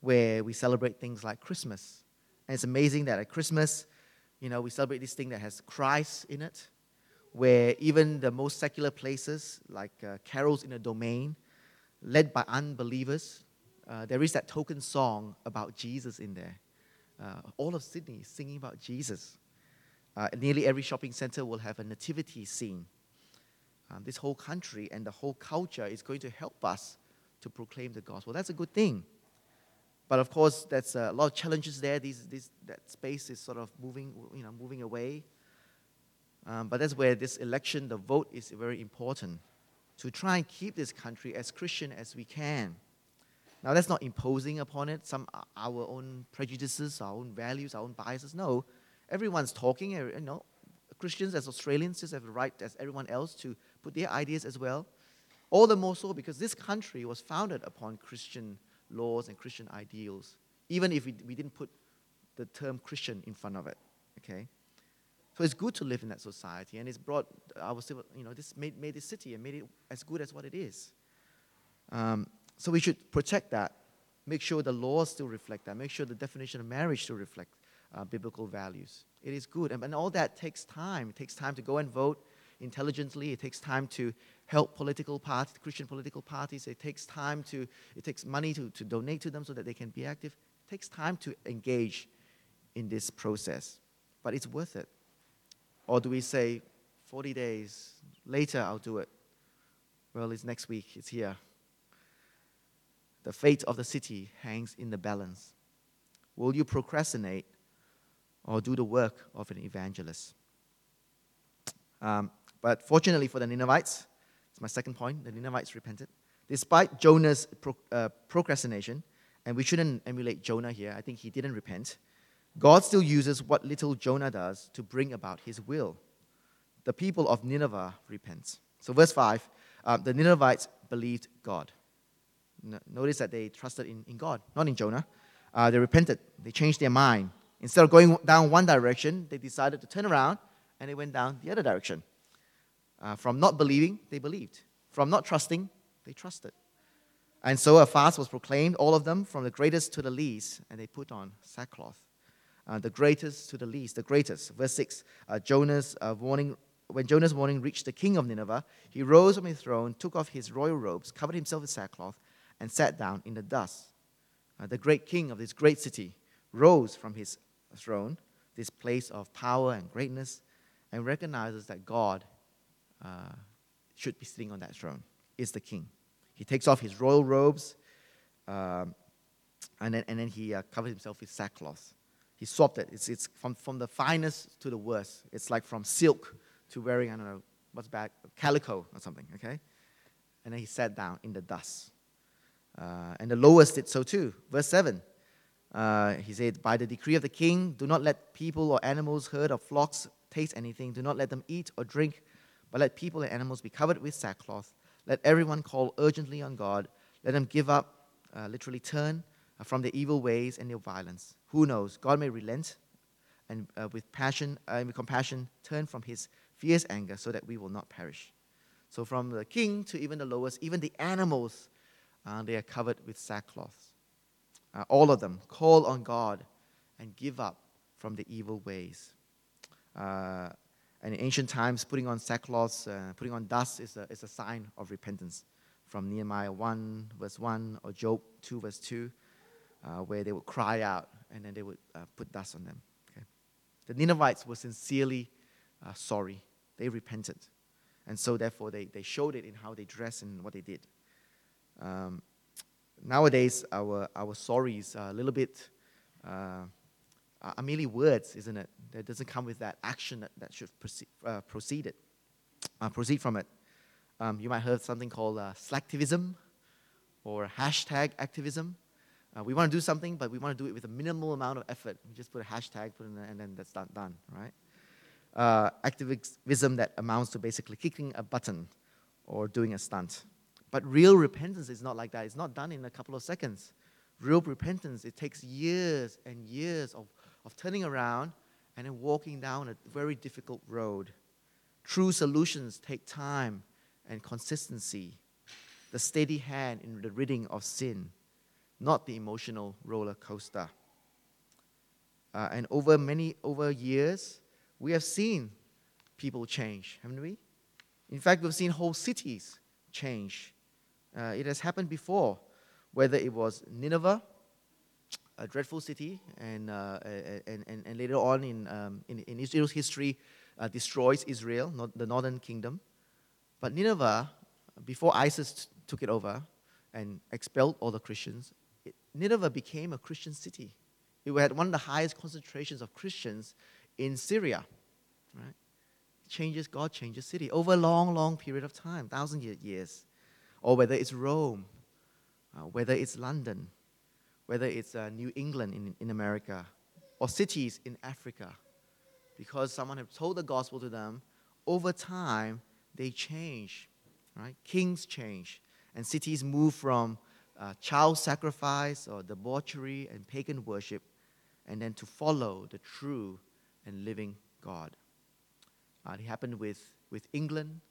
where 0.00 0.44
we 0.44 0.52
celebrate 0.52 1.00
things 1.00 1.24
like 1.24 1.40
Christmas. 1.40 2.04
And 2.46 2.54
it's 2.54 2.64
amazing 2.64 3.06
that 3.06 3.18
at 3.18 3.30
Christmas, 3.30 3.86
you 4.40 4.50
know, 4.50 4.60
we 4.60 4.68
celebrate 4.68 4.98
this 4.98 5.14
thing 5.14 5.30
that 5.30 5.40
has 5.40 5.62
Christ 5.62 6.26
in 6.26 6.42
it, 6.42 6.68
where 7.32 7.74
even 7.78 8.20
the 8.20 8.30
most 8.30 8.58
secular 8.58 8.90
places, 8.90 9.58
like 9.70 9.92
uh, 10.06 10.18
carols 10.24 10.64
in 10.64 10.72
a 10.72 10.78
domain, 10.78 11.34
led 12.02 12.32
by 12.32 12.44
unbelievers, 12.46 13.42
uh, 13.88 14.04
there 14.04 14.22
is 14.22 14.32
that 14.32 14.46
token 14.48 14.82
song 14.82 15.34
about 15.46 15.74
Jesus 15.74 16.18
in 16.18 16.34
there. 16.34 16.60
Uh, 17.22 17.40
all 17.56 17.74
of 17.74 17.82
Sydney 17.82 18.18
is 18.20 18.28
singing 18.28 18.56
about 18.56 18.78
Jesus. 18.78 19.38
Uh, 20.16 20.28
nearly 20.38 20.66
every 20.66 20.82
shopping 20.82 21.12
center 21.12 21.44
will 21.44 21.58
have 21.58 21.78
a 21.78 21.84
nativity 21.84 22.44
scene. 22.44 22.86
Um, 23.90 24.02
this 24.04 24.16
whole 24.16 24.34
country 24.34 24.88
and 24.90 25.06
the 25.06 25.10
whole 25.10 25.34
culture 25.34 25.86
is 25.86 26.02
going 26.02 26.20
to 26.20 26.30
help 26.30 26.64
us 26.64 26.98
to 27.40 27.50
proclaim 27.50 27.92
the 27.92 28.00
gospel. 28.00 28.32
That's 28.32 28.50
a 28.50 28.54
good 28.54 28.72
thing. 28.72 29.04
But 30.08 30.18
of 30.18 30.30
course, 30.30 30.66
there's 30.68 30.94
a 30.94 31.12
lot 31.12 31.26
of 31.26 31.34
challenges 31.34 31.80
there. 31.80 31.98
These, 31.98 32.26
these, 32.26 32.50
that 32.66 32.88
space 32.88 33.30
is 33.30 33.40
sort 33.40 33.58
of 33.58 33.70
moving, 33.82 34.12
you 34.34 34.42
know, 34.42 34.52
moving 34.52 34.82
away. 34.82 35.24
Um, 36.46 36.68
but 36.68 36.80
that's 36.80 36.96
where 36.96 37.14
this 37.14 37.36
election, 37.38 37.88
the 37.88 37.96
vote, 37.96 38.28
is 38.32 38.50
very 38.50 38.80
important 38.80 39.40
to 39.98 40.10
try 40.10 40.36
and 40.36 40.46
keep 40.46 40.76
this 40.76 40.92
country 40.92 41.34
as 41.34 41.50
Christian 41.50 41.92
as 41.92 42.14
we 42.14 42.24
can. 42.24 42.76
Now, 43.66 43.74
that's 43.74 43.88
not 43.88 44.00
imposing 44.00 44.60
upon 44.60 44.88
it 44.88 45.04
some 45.04 45.26
our 45.56 45.88
own 45.88 46.24
prejudices, 46.30 47.00
our 47.00 47.10
own 47.10 47.32
values, 47.34 47.74
our 47.74 47.82
own 47.82 47.94
biases. 47.94 48.32
No, 48.32 48.64
everyone's 49.08 49.52
talking. 49.52 49.90
You 49.90 50.20
know, 50.20 50.44
Christians 50.98 51.34
as 51.34 51.48
Australians 51.48 51.98
just 51.98 52.12
have 52.12 52.22
the 52.22 52.30
right 52.30 52.54
as 52.62 52.76
everyone 52.78 53.08
else 53.08 53.34
to 53.34 53.56
put 53.82 53.92
their 53.92 54.08
ideas 54.08 54.44
as 54.44 54.56
well. 54.56 54.86
All 55.50 55.66
the 55.66 55.74
more 55.74 55.96
so 55.96 56.14
because 56.14 56.38
this 56.38 56.54
country 56.54 57.04
was 57.04 57.20
founded 57.20 57.60
upon 57.64 57.96
Christian 57.96 58.56
laws 58.88 59.26
and 59.26 59.36
Christian 59.36 59.68
ideals, 59.74 60.36
even 60.68 60.92
if 60.92 61.04
we, 61.04 61.16
we 61.26 61.34
didn't 61.34 61.54
put 61.54 61.68
the 62.36 62.46
term 62.46 62.80
Christian 62.84 63.24
in 63.26 63.34
front 63.34 63.56
of 63.56 63.66
it. 63.66 63.78
Okay? 64.18 64.46
So 65.36 65.42
it's 65.42 65.54
good 65.54 65.74
to 65.74 65.84
live 65.84 66.04
in 66.04 66.08
that 66.10 66.20
society, 66.20 66.78
and 66.78 66.88
it's 66.88 66.98
brought 66.98 67.26
our 67.60 67.82
civil, 67.82 68.04
you 68.16 68.22
know, 68.22 68.32
this 68.32 68.56
made, 68.56 68.78
made 68.78 68.94
this 68.94 69.06
city 69.06 69.34
and 69.34 69.42
made 69.42 69.54
it 69.54 69.64
as 69.90 70.04
good 70.04 70.20
as 70.20 70.32
what 70.32 70.44
it 70.44 70.54
is. 70.54 70.92
Um, 71.90 72.28
so 72.56 72.70
we 72.72 72.80
should 72.80 73.10
protect 73.10 73.50
that, 73.50 73.72
make 74.26 74.42
sure 74.42 74.62
the 74.62 74.72
laws 74.72 75.10
still 75.10 75.28
reflect 75.28 75.66
that, 75.66 75.76
make 75.76 75.90
sure 75.90 76.06
the 76.06 76.14
definition 76.14 76.60
of 76.60 76.66
marriage 76.66 77.04
still 77.04 77.16
reflect 77.16 77.50
uh, 77.94 78.04
biblical 78.04 78.46
values. 78.46 79.04
It 79.22 79.34
is 79.34 79.46
good, 79.46 79.72
and, 79.72 79.82
and 79.84 79.94
all 79.94 80.10
that 80.10 80.36
takes 80.36 80.64
time. 80.64 81.10
It 81.10 81.16
takes 81.16 81.34
time 81.34 81.54
to 81.54 81.62
go 81.62 81.78
and 81.78 81.90
vote 81.90 82.24
intelligently. 82.60 83.32
It 83.32 83.40
takes 83.40 83.60
time 83.60 83.86
to 83.88 84.12
help 84.46 84.76
political 84.76 85.18
parties, 85.18 85.54
Christian 85.60 85.86
political 85.86 86.22
parties. 86.22 86.66
It 86.66 86.80
takes 86.80 87.04
time 87.06 87.42
to, 87.44 87.66
it 87.96 88.04
takes 88.04 88.24
money 88.24 88.54
to, 88.54 88.70
to 88.70 88.84
donate 88.84 89.20
to 89.22 89.30
them 89.30 89.44
so 89.44 89.52
that 89.52 89.64
they 89.64 89.74
can 89.74 89.90
be 89.90 90.06
active. 90.06 90.32
It 90.66 90.70
takes 90.70 90.88
time 90.88 91.16
to 91.18 91.34
engage 91.44 92.08
in 92.74 92.88
this 92.88 93.10
process, 93.10 93.78
but 94.22 94.34
it's 94.34 94.46
worth 94.46 94.76
it. 94.76 94.88
Or 95.86 96.00
do 96.00 96.10
we 96.10 96.20
say, 96.20 96.62
40 97.06 97.34
days 97.34 97.92
later, 98.26 98.60
I'll 98.60 98.78
do 98.78 98.98
it? 98.98 99.08
Well, 100.14 100.32
it's 100.32 100.44
next 100.44 100.68
week, 100.68 100.86
it's 100.96 101.08
here. 101.08 101.36
The 103.26 103.32
fate 103.32 103.64
of 103.64 103.76
the 103.76 103.82
city 103.82 104.30
hangs 104.42 104.76
in 104.78 104.90
the 104.90 104.98
balance. 104.98 105.52
Will 106.36 106.54
you 106.54 106.64
procrastinate 106.64 107.44
or 108.44 108.60
do 108.60 108.76
the 108.76 108.84
work 108.84 109.28
of 109.34 109.50
an 109.50 109.58
evangelist? 109.58 110.34
Um, 112.00 112.30
but 112.62 112.86
fortunately 112.86 113.26
for 113.26 113.40
the 113.40 113.46
Ninevites, 113.48 114.06
it's 114.52 114.60
my 114.60 114.68
second 114.68 114.94
point, 114.94 115.24
the 115.24 115.32
Ninevites 115.32 115.74
repented. 115.74 116.06
Despite 116.48 117.00
Jonah's 117.00 117.46
pro- 117.60 117.76
uh, 117.90 118.10
procrastination, 118.28 119.02
and 119.44 119.56
we 119.56 119.64
shouldn't 119.64 120.02
emulate 120.06 120.40
Jonah 120.40 120.70
here, 120.70 120.94
I 120.96 121.00
think 121.00 121.18
he 121.18 121.30
didn't 121.30 121.52
repent. 121.52 121.96
God 122.60 122.84
still 122.84 123.02
uses 123.02 123.42
what 123.42 123.64
little 123.64 123.96
Jonah 123.96 124.30
does 124.30 124.70
to 124.74 124.84
bring 124.84 125.12
about 125.12 125.40
his 125.40 125.60
will. 125.60 125.96
The 126.84 126.92
people 126.92 127.28
of 127.28 127.42
Nineveh 127.42 127.92
repent. 128.06 128.60
So, 128.78 128.92
verse 128.92 129.10
5 129.10 129.48
uh, 129.84 129.96
the 129.96 130.14
Ninevites 130.14 130.68
believed 130.88 131.26
God. 131.42 131.72
Notice 132.92 133.18
that 133.18 133.30
they 133.30 133.48
trusted 133.48 133.86
in, 133.86 134.04
in 134.08 134.16
God, 134.16 134.40
not 134.54 134.68
in 134.68 134.74
Jonah. 134.74 135.06
Uh, 135.54 135.70
they 135.70 135.78
repented, 135.78 136.18
they 136.42 136.50
changed 136.50 136.80
their 136.80 136.90
mind. 136.90 137.30
Instead 137.60 137.84
of 137.84 137.90
going 137.90 138.18
down 138.24 138.50
one 138.50 138.66
direction, 138.66 139.26
they 139.30 139.38
decided 139.38 139.80
to 139.80 139.86
turn 139.86 140.04
around 140.04 140.38
and 140.78 140.90
they 140.90 140.94
went 140.94 141.12
down 141.12 141.38
the 141.42 141.50
other 141.50 141.62
direction. 141.62 142.02
Uh, 143.00 143.16
from 143.16 143.40
not 143.40 143.56
believing, 143.56 143.98
they 144.10 144.18
believed. 144.18 144.60
From 144.90 145.10
not 145.10 145.24
trusting, 145.24 145.68
they 146.04 146.12
trusted. 146.12 146.52
And 147.42 147.58
so 147.58 147.78
a 147.78 147.86
fast 147.86 148.18
was 148.18 148.28
proclaimed, 148.28 148.74
all 148.76 148.94
of 148.94 149.04
them, 149.04 149.24
from 149.24 149.44
the 149.44 149.50
greatest 149.50 149.92
to 149.94 150.02
the 150.02 150.10
least, 150.10 150.60
and 150.70 150.80
they 150.80 150.86
put 150.86 151.12
on 151.12 151.32
sackcloth. 151.42 151.98
Uh, 152.66 152.78
the 152.78 152.90
greatest 152.90 153.48
to 153.50 153.56
the 153.56 153.66
least, 153.66 153.96
the 153.96 154.02
greatest. 154.02 154.54
Verse 154.54 154.74
6 154.74 155.04
uh, 155.28 155.38
Jonah's 155.38 155.96
uh, 156.00 156.14
warning 156.18 156.56
when 156.88 157.06
Jonah's 157.06 157.34
warning 157.34 157.60
reached 157.60 157.84
the 157.84 157.92
king 157.92 158.16
of 158.16 158.26
Nineveh, 158.26 158.64
he 158.90 159.02
rose 159.02 159.36
from 159.36 159.44
his 159.44 159.60
throne, 159.60 159.94
took 159.98 160.14
off 160.14 160.28
his 160.28 160.52
royal 160.52 160.76
robes, 160.76 161.10
covered 161.10 161.34
himself 161.34 161.62
with 161.62 161.70
sackcloth, 161.70 162.18
and 162.60 162.70
sat 162.70 162.98
down 162.98 163.22
in 163.24 163.34
the 163.34 163.42
dust. 163.42 163.86
Uh, 164.58 164.66
the 164.66 164.78
great 164.78 165.06
king 165.06 165.30
of 165.30 165.38
this 165.38 165.52
great 165.52 165.78
city 165.78 166.14
rose 166.52 166.96
from 166.96 167.14
his 167.14 167.38
throne, 167.76 168.16
this 168.54 168.70
place 168.70 169.10
of 169.10 169.32
power 169.32 169.74
and 169.74 169.90
greatness, 169.90 170.40
and 170.92 171.04
recognizes 171.04 171.66
that 171.66 171.84
God 171.84 172.24
uh, 173.04 173.34
should 173.94 174.18
be 174.18 174.24
sitting 174.24 174.52
on 174.52 174.60
that 174.60 174.74
throne, 174.74 175.02
is 175.36 175.52
the 175.52 175.60
king. 175.60 175.88
He 176.34 176.44
takes 176.44 176.66
off 176.66 176.80
his 176.80 177.00
royal 177.00 177.24
robes, 177.24 177.76
um, 178.48 178.94
and, 179.80 179.92
then, 179.92 180.04
and 180.08 180.18
then 180.18 180.28
he 180.28 180.54
uh, 180.54 180.62
covered 180.70 180.88
himself 180.88 181.20
with 181.20 181.30
sackcloth. 181.30 181.94
He 182.36 182.44
swapped 182.44 182.78
it. 182.78 182.88
It's, 182.92 183.08
it's 183.08 183.28
from, 183.34 183.54
from 183.54 183.78
the 183.78 183.88
finest 183.88 184.60
to 184.60 184.70
the 184.70 184.76
worst. 184.76 185.24
It's 185.32 185.50
like 185.50 185.64
from 185.64 185.84
silk 185.84 186.36
to 186.70 186.80
wearing, 186.80 187.10
I 187.10 187.16
don't 187.16 187.24
know, 187.24 187.42
what's 187.72 187.88
back, 187.88 188.12
calico 188.36 188.86
or 188.94 189.00
something, 189.00 189.26
okay? 189.34 189.60
And 190.44 190.52
then 190.52 190.60
he 190.60 190.66
sat 190.66 190.96
down 190.96 191.18
in 191.22 191.32
the 191.32 191.40
dust. 191.42 191.90
Uh, 192.78 193.14
and 193.20 193.30
the 193.30 193.36
lowest 193.36 193.74
did 193.74 193.88
so 193.88 194.02
too. 194.02 194.34
Verse 194.50 194.68
7. 194.68 195.02
Uh, 195.74 196.14
he 196.14 196.32
said, 196.32 196.62
By 196.62 196.76
the 196.76 196.86
decree 196.86 197.14
of 197.14 197.22
the 197.22 197.28
king, 197.28 197.72
do 197.72 197.86
not 197.86 198.02
let 198.02 198.34
people 198.34 198.72
or 198.72 198.80
animals, 198.82 199.28
herd 199.28 199.50
or 199.50 199.58
flocks 199.58 200.08
taste 200.30 200.54
anything. 200.56 200.92
Do 200.92 201.02
not 201.02 201.16
let 201.16 201.30
them 201.30 201.44
eat 201.48 201.70
or 201.76 201.84
drink, 201.84 202.22
but 202.70 202.80
let 202.80 202.96
people 202.96 203.22
and 203.22 203.32
animals 203.32 203.60
be 203.60 203.70
covered 203.70 203.98
with 203.98 204.14
sackcloth. 204.14 204.74
Let 205.06 205.20
everyone 205.24 205.62
call 205.62 205.94
urgently 205.98 206.42
on 206.42 206.56
God. 206.56 206.88
Let 207.24 207.32
them 207.32 207.44
give 207.44 207.70
up, 207.70 208.08
uh, 208.34 208.48
literally 208.48 208.80
turn 208.80 209.22
uh, 209.60 209.64
from 209.64 209.82
their 209.82 209.92
evil 209.94 210.20
ways 210.20 210.58
and 210.58 210.68
their 210.70 210.78
violence. 210.78 211.34
Who 211.48 211.66
knows? 211.66 211.96
God 211.96 212.18
may 212.18 212.28
relent 212.28 212.76
and 213.48 213.68
uh, 213.76 213.88
with 213.92 214.10
passion 214.12 214.58
and 214.68 214.82
uh, 214.82 214.86
with 214.86 214.94
compassion 214.94 215.48
turn 215.62 215.86
from 215.86 216.02
his 216.02 216.28
fierce 216.56 216.84
anger 216.90 217.16
so 217.16 217.32
that 217.32 217.46
we 217.46 217.56
will 217.56 217.68
not 217.68 217.88
perish. 217.88 218.32
So, 218.90 219.04
from 219.04 219.30
the 219.30 219.44
king 219.44 219.84
to 219.84 220.00
even 220.00 220.18
the 220.18 220.24
lowest, 220.24 220.58
even 220.62 220.80
the 220.80 220.92
animals, 220.98 221.68
uh, 222.26 222.42
they 222.42 222.56
are 222.56 222.62
covered 222.62 222.98
with 223.06 223.16
sackcloth. 223.18 223.92
Uh, 224.74 224.84
all 224.88 225.10
of 225.10 225.20
them 225.20 225.40
call 225.48 225.86
on 225.86 226.02
God 226.02 226.44
and 226.98 227.14
give 227.16 227.40
up 227.40 227.62
from 227.98 228.16
the 228.16 228.26
evil 228.28 228.60
ways. 228.64 229.12
Uh, 229.94 230.50
and 231.02 231.14
in 231.14 231.20
ancient 231.20 231.48
times, 231.48 231.84
putting 231.84 232.06
on 232.06 232.18
sackcloth, 232.18 232.88
uh, 232.88 233.12
putting 233.16 233.32
on 233.32 233.46
dust 233.46 233.80
is 233.80 233.96
a, 233.96 234.06
is 234.10 234.22
a 234.22 234.28
sign 234.28 234.68
of 234.76 234.90
repentance. 234.90 235.44
From 235.86 236.10
Nehemiah 236.10 236.50
1, 236.50 237.12
verse 237.18 237.38
1, 237.38 237.78
or 237.84 237.92
Job 237.92 238.20
2, 238.42 238.60
verse 238.60 238.78
2, 238.80 239.10
uh, 239.84 239.88
where 239.98 240.24
they 240.24 240.32
would 240.32 240.46
cry 240.46 240.82
out 240.82 241.08
and 241.32 241.44
then 241.44 241.54
they 241.54 241.62
would 241.62 241.78
uh, 241.94 242.00
put 242.16 242.32
dust 242.32 242.56
on 242.56 242.64
them. 242.64 242.80
Okay? 243.10 243.24
The 243.86 243.94
Ninevites 243.94 244.46
were 244.46 244.56
sincerely 244.56 245.30
uh, 245.86 245.92
sorry. 245.92 246.42
They 246.76 246.88
repented. 246.88 247.38
And 248.06 248.18
so, 248.18 248.36
therefore, 248.36 248.70
they, 248.70 248.86
they 248.86 249.02
showed 249.02 249.34
it 249.36 249.44
in 249.44 249.54
how 249.54 249.74
they 249.74 249.84
dressed 249.84 250.22
and 250.22 250.42
what 250.42 250.52
they 250.52 250.60
did. 250.60 250.80
Um, 251.80 252.22
nowadays, 253.04 253.64
our, 253.72 254.08
our 254.14 254.34
sorries 254.34 254.98
are 254.98 255.10
a 255.10 255.12
little 255.12 255.32
bit 255.32 255.68
uh, 256.26 256.64
are 257.42 257.62
merely 257.62 257.86
words, 257.86 258.34
isn't 258.34 258.56
it? 258.56 258.68
That 258.92 259.06
doesn't 259.06 259.26
come 259.26 259.44
with 259.44 259.58
that 259.60 259.78
action 259.84 260.20
that, 260.20 260.32
that 260.38 260.52
should 260.52 260.70
proceed, 260.80 261.08
uh, 261.24 261.40
proceed, 261.42 261.86
it, 261.86 261.96
uh, 262.80 262.88
proceed 262.88 263.20
from 263.20 263.36
it. 263.36 263.46
Um, 264.18 264.40
you 264.40 264.48
might 264.48 264.60
have 264.60 264.68
heard 264.68 264.82
something 264.82 265.10
called 265.10 265.38
uh, 265.38 265.52
slacktivism 265.52 266.34
or 267.24 267.46
hashtag 267.58 268.12
activism. 268.18 268.76
Uh, 269.38 269.44
we 269.44 269.54
want 269.54 269.70
to 269.70 269.76
do 269.76 269.80
something, 269.80 270.16
but 270.16 270.30
we 270.30 270.38
want 270.38 270.56
to 270.56 270.64
do 270.64 270.68
it 270.68 270.72
with 270.72 270.84
a 270.84 270.88
minimal 270.88 271.34
amount 271.34 271.58
of 271.58 271.64
effort. 271.68 271.98
We 272.08 272.14
just 272.14 272.32
put 272.32 272.40
a 272.40 272.44
hashtag, 272.44 272.92
put 272.96 273.06
in 273.06 273.18
and 273.18 273.38
then 273.38 273.54
that's 273.54 273.72
done, 273.72 273.88
done 273.92 274.14
right? 274.32 274.52
uh, 275.36 275.70
activism 275.84 276.76
that 276.76 276.92
amounts 276.96 277.30
to 277.32 277.38
basically 277.38 277.76
kicking 277.76 278.12
a 278.16 278.22
button 278.22 278.66
or 279.26 279.46
doing 279.46 279.74
a 279.74 279.78
stunt. 279.78 280.24
But 280.76 280.84
real 280.84 281.16
repentance 281.16 281.70
is 281.70 281.80
not 281.80 281.96
like 281.96 282.10
that. 282.10 282.26
It's 282.26 282.36
not 282.36 282.52
done 282.52 282.70
in 282.70 282.84
a 282.84 282.90
couple 282.90 283.14
of 283.14 283.22
seconds. 283.22 283.72
Real 284.20 284.42
repentance, 284.42 285.06
it 285.06 285.16
takes 285.16 285.42
years 285.42 286.18
and 286.26 286.44
years 286.44 286.92
of, 286.92 287.06
of 287.46 287.56
turning 287.56 287.82
around 287.82 288.32
and 288.76 288.84
then 288.84 289.00
walking 289.00 289.40
down 289.40 289.70
a 289.70 289.76
very 289.90 290.14
difficult 290.14 290.60
road. 290.68 291.14
True 291.82 292.12
solutions 292.12 292.78
take 292.78 293.06
time 293.06 293.62
and 294.06 294.22
consistency, 294.22 295.16
the 295.92 295.98
steady 295.98 296.36
hand 296.36 296.82
in 296.84 297.00
the 297.00 297.10
ridding 297.10 297.46
of 297.46 297.64
sin, 297.64 298.10
not 298.78 299.06
the 299.06 299.16
emotional 299.16 299.74
roller 299.82 300.12
coaster. 300.12 300.68
Uh, 302.34 302.50
and 302.52 302.66
over 302.70 302.98
many 302.98 303.34
over 303.42 303.70
years, 303.70 304.42
we 304.78 304.92
have 304.92 305.04
seen 305.04 305.52
people 306.18 306.44
change, 306.44 306.98
haven't 307.00 307.22
we? 307.22 307.38
In 308.10 308.20
fact, 308.20 308.42
we've 308.42 308.54
seen 308.54 308.72
whole 308.72 308.92
cities 308.92 309.58
change. 309.90 310.52
Uh, 311.16 311.32
it 311.36 311.46
has 311.46 311.60
happened 311.60 311.88
before, 311.88 312.38
whether 312.92 313.16
it 313.16 313.32
was 313.32 313.62
Nineveh, 313.70 314.22
a 315.38 315.46
dreadful 315.46 315.80
city, 315.80 316.20
and, 316.38 316.70
uh, 316.70 316.98
and, 317.46 317.64
and, 317.66 317.86
and, 317.86 317.96
later 317.96 318.16
on 318.16 318.44
in, 318.44 318.68
um, 318.68 319.04
in, 319.08 319.20
in, 319.20 319.38
Israel's 319.38 319.72
history, 319.72 320.18
uh, 320.58 320.68
destroys 320.68 321.24
Israel, 321.24 321.70
not 321.74 321.96
the 321.96 322.06
northern 322.06 322.38
kingdom. 322.38 322.80
But 323.60 323.74
Nineveh, 323.74 324.30
before 324.84 325.12
ISIS 325.14 325.68
took 325.86 326.02
it 326.02 326.08
over 326.08 326.42
and 326.92 327.20
expelled 327.32 327.76
all 327.80 327.90
the 327.90 328.00
Christians, 328.00 328.52
it, 328.84 328.94
Nineveh 329.14 329.50
became 329.50 329.92
a 329.92 329.98
Christian 329.98 330.32
city. 330.32 330.72
It 331.24 331.32
had 331.32 331.52
one 331.52 331.66
of 331.66 331.72
the 331.72 331.78
highest 331.78 332.18
concentrations 332.18 332.80
of 332.82 332.94
Christians 332.94 333.54
in 333.98 334.16
Syria. 334.16 334.64
Right? 335.34 335.54
Changes, 336.28 336.66
God 336.66 336.92
changes 336.92 337.26
city 337.26 337.50
over 337.50 337.72
a 337.72 337.76
long, 337.76 338.14
long 338.14 338.36
period 338.36 338.64
of 338.64 338.72
time, 338.72 339.08
thousand 339.08 339.42
years. 339.42 340.04
Or 340.66 340.74
whether 340.74 340.96
it's 340.96 341.12
Rome, 341.12 341.64
uh, 342.52 342.62
whether 342.62 342.92
it's 342.92 343.16
London, 343.16 343.68
whether 344.46 344.66
it's 344.66 344.96
uh, 344.96 345.10
New 345.10 345.30
England 345.36 345.72
in, 345.72 345.94
in 346.00 346.10
America, 346.10 346.66
or 347.20 347.28
cities 347.28 347.78
in 347.84 347.96
Africa. 348.02 348.52
Because 349.38 349.72
someone 349.72 349.96
has 349.98 350.08
told 350.08 350.38
the 350.38 350.42
gospel 350.42 350.80
to 350.80 350.88
them, 350.88 351.22
over 351.68 351.92
time, 351.92 352.60
they 352.96 353.10
change. 353.10 353.88
Right? 354.34 354.56
Kings 354.64 355.06
change, 355.06 355.62
and 355.94 356.04
cities 356.04 356.42
move 356.42 356.74
from 356.74 357.16
uh, 357.60 357.74
child 357.80 358.18
sacrifice 358.18 359.06
or 359.06 359.22
debauchery 359.22 360.08
and 360.12 360.26
pagan 360.26 360.64
worship, 360.64 361.02
and 361.68 361.80
then 361.80 361.94
to 361.94 362.06
follow 362.06 362.66
the 362.68 362.78
true 362.78 363.38
and 363.86 364.04
living 364.04 364.34
God. 364.62 364.96
Uh, 366.04 366.14
it 366.14 366.22
happened 366.22 366.58
with, 366.58 366.90
with 367.12 367.28
England, 367.32 367.82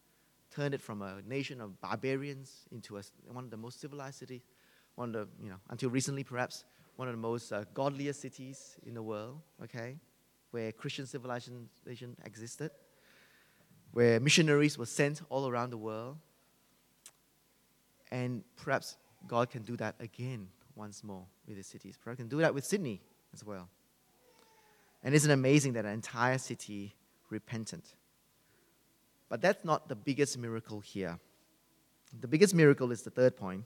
turned 0.55 0.73
it 0.73 0.81
from 0.81 1.01
a 1.01 1.21
nation 1.27 1.59
of 1.59 1.79
barbarians 1.81 2.65
into 2.71 2.97
a, 2.97 3.01
one 3.31 3.43
of 3.43 3.51
the 3.51 3.57
most 3.57 3.81
civilized 3.81 4.19
cities, 4.19 4.41
one 4.95 5.09
of 5.09 5.13
the, 5.13 5.43
you 5.43 5.49
know, 5.49 5.57
until 5.69 5.89
recently 5.89 6.23
perhaps, 6.23 6.63
one 6.95 7.07
of 7.09 7.13
the 7.13 7.19
most 7.19 7.51
uh, 7.51 7.65
godliest 7.73 8.21
cities 8.21 8.77
in 8.85 8.93
the 8.93 9.03
world, 9.03 9.41
okay, 9.61 9.97
where 10.51 10.71
Christian 10.71 11.05
civilization 11.05 11.67
existed, 12.23 12.71
where 13.91 14.19
missionaries 14.19 14.77
were 14.77 14.85
sent 14.85 15.21
all 15.29 15.47
around 15.49 15.71
the 15.71 15.77
world. 15.77 16.17
And 18.11 18.43
perhaps 18.55 18.95
God 19.27 19.49
can 19.49 19.63
do 19.63 19.75
that 19.77 19.95
again 19.99 20.47
once 20.75 21.03
more 21.03 21.25
with 21.47 21.57
the 21.57 21.63
cities. 21.63 21.97
Perhaps 22.01 22.19
can 22.19 22.29
do 22.29 22.37
that 22.37 22.53
with 22.53 22.63
Sydney 22.63 23.01
as 23.33 23.43
well. 23.43 23.67
And 25.03 25.13
isn't 25.13 25.29
it 25.29 25.33
amazing 25.33 25.73
that 25.73 25.85
an 25.85 25.91
entire 25.91 26.37
city 26.37 26.95
repented? 27.29 27.81
But 29.29 29.41
that's 29.41 29.65
not 29.65 29.89
the 29.89 29.95
biggest 29.95 30.37
miracle 30.37 30.79
here. 30.79 31.19
The 32.19 32.27
biggest 32.27 32.53
miracle 32.53 32.91
is 32.91 33.01
the 33.01 33.09
third 33.09 33.35
point. 33.35 33.65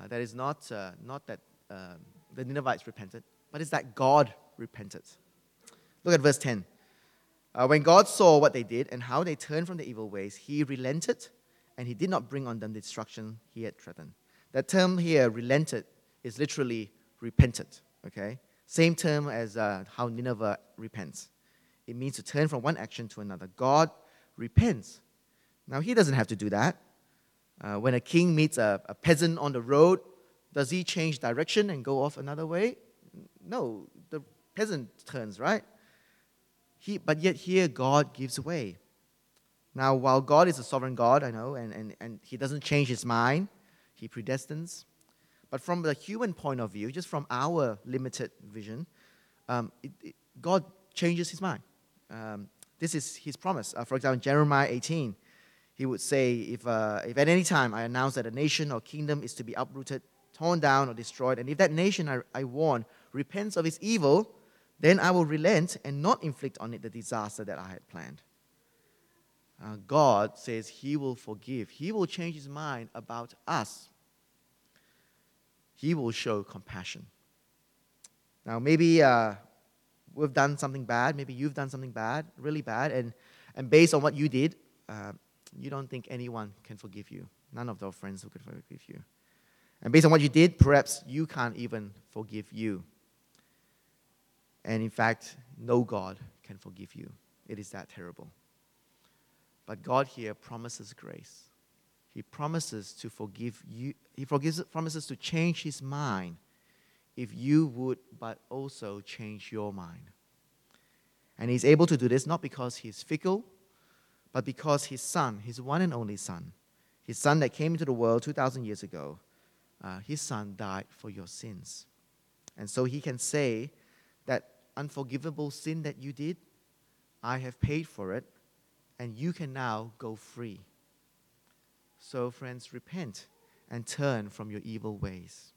Uh, 0.00 0.06
that 0.06 0.20
is 0.20 0.34
not, 0.34 0.70
uh, 0.70 0.92
not 1.04 1.26
that 1.26 1.40
uh, 1.70 1.94
the 2.34 2.44
Ninevites 2.44 2.86
repented, 2.86 3.24
but 3.50 3.60
it's 3.60 3.70
that 3.70 3.94
God 3.94 4.32
repented. 4.56 5.02
Look 6.04 6.14
at 6.14 6.20
verse 6.20 6.38
10. 6.38 6.64
Uh, 7.54 7.66
when 7.66 7.82
God 7.82 8.06
saw 8.06 8.38
what 8.38 8.52
they 8.52 8.62
did 8.62 8.88
and 8.92 9.02
how 9.02 9.24
they 9.24 9.34
turned 9.34 9.66
from 9.66 9.78
the 9.78 9.88
evil 9.88 10.08
ways, 10.08 10.36
he 10.36 10.62
relented 10.62 11.26
and 11.76 11.88
he 11.88 11.94
did 11.94 12.10
not 12.10 12.28
bring 12.28 12.46
on 12.46 12.60
them 12.60 12.72
the 12.72 12.80
destruction 12.80 13.38
he 13.52 13.64
had 13.64 13.78
threatened. 13.78 14.12
That 14.52 14.68
term 14.68 14.98
here, 14.98 15.28
relented, 15.30 15.84
is 16.22 16.38
literally 16.38 16.92
repented. 17.20 17.66
Okay? 18.06 18.38
Same 18.66 18.94
term 18.94 19.28
as 19.28 19.56
uh, 19.56 19.84
how 19.96 20.08
Nineveh 20.08 20.58
repents. 20.76 21.30
It 21.86 21.96
means 21.96 22.16
to 22.16 22.22
turn 22.22 22.48
from 22.48 22.62
one 22.62 22.76
action 22.76 23.08
to 23.08 23.20
another. 23.20 23.48
God 23.56 23.90
repents. 24.38 25.00
Now, 25.66 25.80
he 25.80 25.92
doesn't 25.92 26.14
have 26.14 26.28
to 26.28 26.36
do 26.36 26.48
that. 26.50 26.80
Uh, 27.60 27.74
when 27.74 27.92
a 27.92 28.00
king 28.00 28.34
meets 28.34 28.56
a, 28.56 28.80
a 28.88 28.94
peasant 28.94 29.38
on 29.38 29.52
the 29.52 29.60
road, 29.60 30.00
does 30.54 30.70
he 30.70 30.84
change 30.84 31.18
direction 31.18 31.70
and 31.70 31.84
go 31.84 32.02
off 32.02 32.16
another 32.16 32.46
way? 32.46 32.76
No, 33.44 33.88
the 34.10 34.22
peasant 34.54 34.88
turns, 35.04 35.38
right? 35.38 35.62
He, 36.78 36.98
but 36.98 37.18
yet 37.18 37.36
here, 37.36 37.68
God 37.68 38.14
gives 38.14 38.38
way. 38.38 38.78
Now, 39.74 39.94
while 39.94 40.20
God 40.20 40.48
is 40.48 40.58
a 40.58 40.64
sovereign 40.64 40.94
God, 40.94 41.22
I 41.22 41.30
know, 41.30 41.54
and, 41.54 41.72
and, 41.72 41.96
and 42.00 42.20
He 42.22 42.36
doesn't 42.36 42.62
change 42.62 42.88
His 42.88 43.04
mind, 43.04 43.48
He 43.94 44.08
predestines. 44.08 44.84
But 45.50 45.60
from 45.60 45.82
the 45.82 45.94
human 45.94 46.34
point 46.34 46.60
of 46.60 46.72
view, 46.72 46.92
just 46.92 47.08
from 47.08 47.26
our 47.30 47.78
limited 47.84 48.30
vision, 48.42 48.86
um, 49.48 49.72
it, 49.82 49.92
it, 50.02 50.14
God 50.40 50.64
changes 50.94 51.30
His 51.30 51.40
mind. 51.40 51.62
Um, 52.10 52.48
this 52.78 52.94
is 52.94 53.16
His 53.16 53.36
promise. 53.36 53.74
Uh, 53.76 53.84
for 53.84 53.96
example, 53.96 54.20
Jeremiah 54.20 54.68
18, 54.70 55.14
He 55.74 55.86
would 55.86 56.00
say, 56.00 56.34
if, 56.34 56.66
uh, 56.66 57.00
if 57.06 57.18
at 57.18 57.28
any 57.28 57.44
time 57.44 57.74
I 57.74 57.82
announce 57.82 58.14
that 58.14 58.26
a 58.26 58.30
nation 58.30 58.72
or 58.72 58.80
kingdom 58.80 59.22
is 59.22 59.34
to 59.34 59.44
be 59.44 59.52
uprooted, 59.54 60.02
torn 60.32 60.60
down, 60.60 60.88
or 60.88 60.94
destroyed, 60.94 61.38
and 61.38 61.48
if 61.48 61.58
that 61.58 61.72
nation 61.72 62.08
I, 62.08 62.20
I 62.34 62.44
warn 62.44 62.84
repents 63.12 63.56
of 63.56 63.66
its 63.66 63.78
evil, 63.80 64.30
then 64.80 65.00
I 65.00 65.10
will 65.10 65.24
relent 65.24 65.76
and 65.84 66.02
not 66.02 66.22
inflict 66.22 66.58
on 66.58 66.72
it 66.74 66.82
the 66.82 66.90
disaster 66.90 67.44
that 67.44 67.58
I 67.58 67.68
had 67.68 67.86
planned. 67.88 68.22
Uh, 69.62 69.76
God 69.86 70.38
says 70.38 70.68
He 70.68 70.96
will 70.96 71.16
forgive, 71.16 71.70
He 71.70 71.90
will 71.90 72.06
change 72.06 72.36
His 72.36 72.48
mind 72.48 72.90
about 72.94 73.34
us. 73.46 73.88
He 75.74 75.94
will 75.94 76.10
show 76.10 76.42
compassion. 76.42 77.06
Now, 78.44 78.58
maybe 78.58 79.02
uh, 79.02 79.34
we've 80.18 80.32
done 80.32 80.58
something 80.58 80.84
bad, 80.84 81.16
maybe 81.16 81.32
you've 81.32 81.54
done 81.54 81.70
something 81.70 81.92
bad, 81.92 82.26
really 82.36 82.62
bad, 82.62 82.92
and, 82.92 83.12
and 83.54 83.70
based 83.70 83.94
on 83.94 84.02
what 84.02 84.14
you 84.14 84.28
did, 84.28 84.56
uh, 84.88 85.12
you 85.58 85.70
don't 85.70 85.88
think 85.88 86.06
anyone 86.10 86.52
can 86.64 86.76
forgive 86.76 87.10
you. 87.10 87.28
None 87.52 87.68
of 87.68 87.78
those 87.78 87.94
friends 87.94 88.22
who 88.22 88.28
could 88.28 88.42
forgive 88.42 88.82
you. 88.86 89.02
And 89.82 89.92
based 89.92 90.04
on 90.04 90.10
what 90.10 90.20
you 90.20 90.28
did, 90.28 90.58
perhaps 90.58 91.02
you 91.06 91.26
can't 91.26 91.56
even 91.56 91.92
forgive 92.10 92.52
you. 92.52 92.82
And 94.64 94.82
in 94.82 94.90
fact, 94.90 95.36
no 95.56 95.82
God 95.82 96.18
can 96.42 96.58
forgive 96.58 96.94
you. 96.94 97.10
It 97.48 97.58
is 97.58 97.70
that 97.70 97.88
terrible. 97.88 98.28
But 99.66 99.82
God 99.82 100.08
here 100.08 100.34
promises 100.34 100.92
grace. 100.92 101.44
He 102.12 102.22
promises 102.22 102.92
to 102.94 103.08
forgive 103.08 103.62
you. 103.68 103.94
He 104.16 104.24
forgives, 104.24 104.62
promises 104.64 105.06
to 105.06 105.16
change 105.16 105.62
his 105.62 105.80
mind 105.80 106.36
if 107.18 107.34
you 107.34 107.66
would, 107.66 107.98
but 108.20 108.38
also 108.48 109.00
change 109.00 109.50
your 109.50 109.72
mind. 109.72 110.12
And 111.36 111.50
he's 111.50 111.64
able 111.64 111.84
to 111.86 111.96
do 111.96 112.06
this 112.06 112.28
not 112.28 112.40
because 112.40 112.76
he's 112.76 113.02
fickle, 113.02 113.44
but 114.32 114.44
because 114.44 114.84
his 114.84 115.02
son, 115.02 115.40
his 115.40 115.60
one 115.60 115.82
and 115.82 115.92
only 115.92 116.16
son, 116.16 116.52
his 117.02 117.18
son 117.18 117.40
that 117.40 117.52
came 117.52 117.72
into 117.72 117.84
the 117.84 117.92
world 117.92 118.22
2,000 118.22 118.64
years 118.64 118.84
ago, 118.84 119.18
uh, 119.82 119.98
his 119.98 120.20
son 120.20 120.54
died 120.56 120.84
for 120.90 121.10
your 121.10 121.26
sins. 121.26 121.86
And 122.56 122.70
so 122.70 122.84
he 122.84 123.00
can 123.00 123.18
say 123.18 123.72
that 124.26 124.50
unforgivable 124.76 125.50
sin 125.50 125.82
that 125.82 126.00
you 126.00 126.12
did, 126.12 126.36
I 127.20 127.38
have 127.38 127.58
paid 127.58 127.88
for 127.88 128.14
it, 128.14 128.26
and 129.00 129.16
you 129.16 129.32
can 129.32 129.52
now 129.52 129.90
go 129.98 130.14
free. 130.14 130.60
So, 131.98 132.30
friends, 132.30 132.72
repent 132.72 133.26
and 133.68 133.84
turn 133.84 134.28
from 134.28 134.52
your 134.52 134.60
evil 134.62 134.98
ways. 134.98 135.52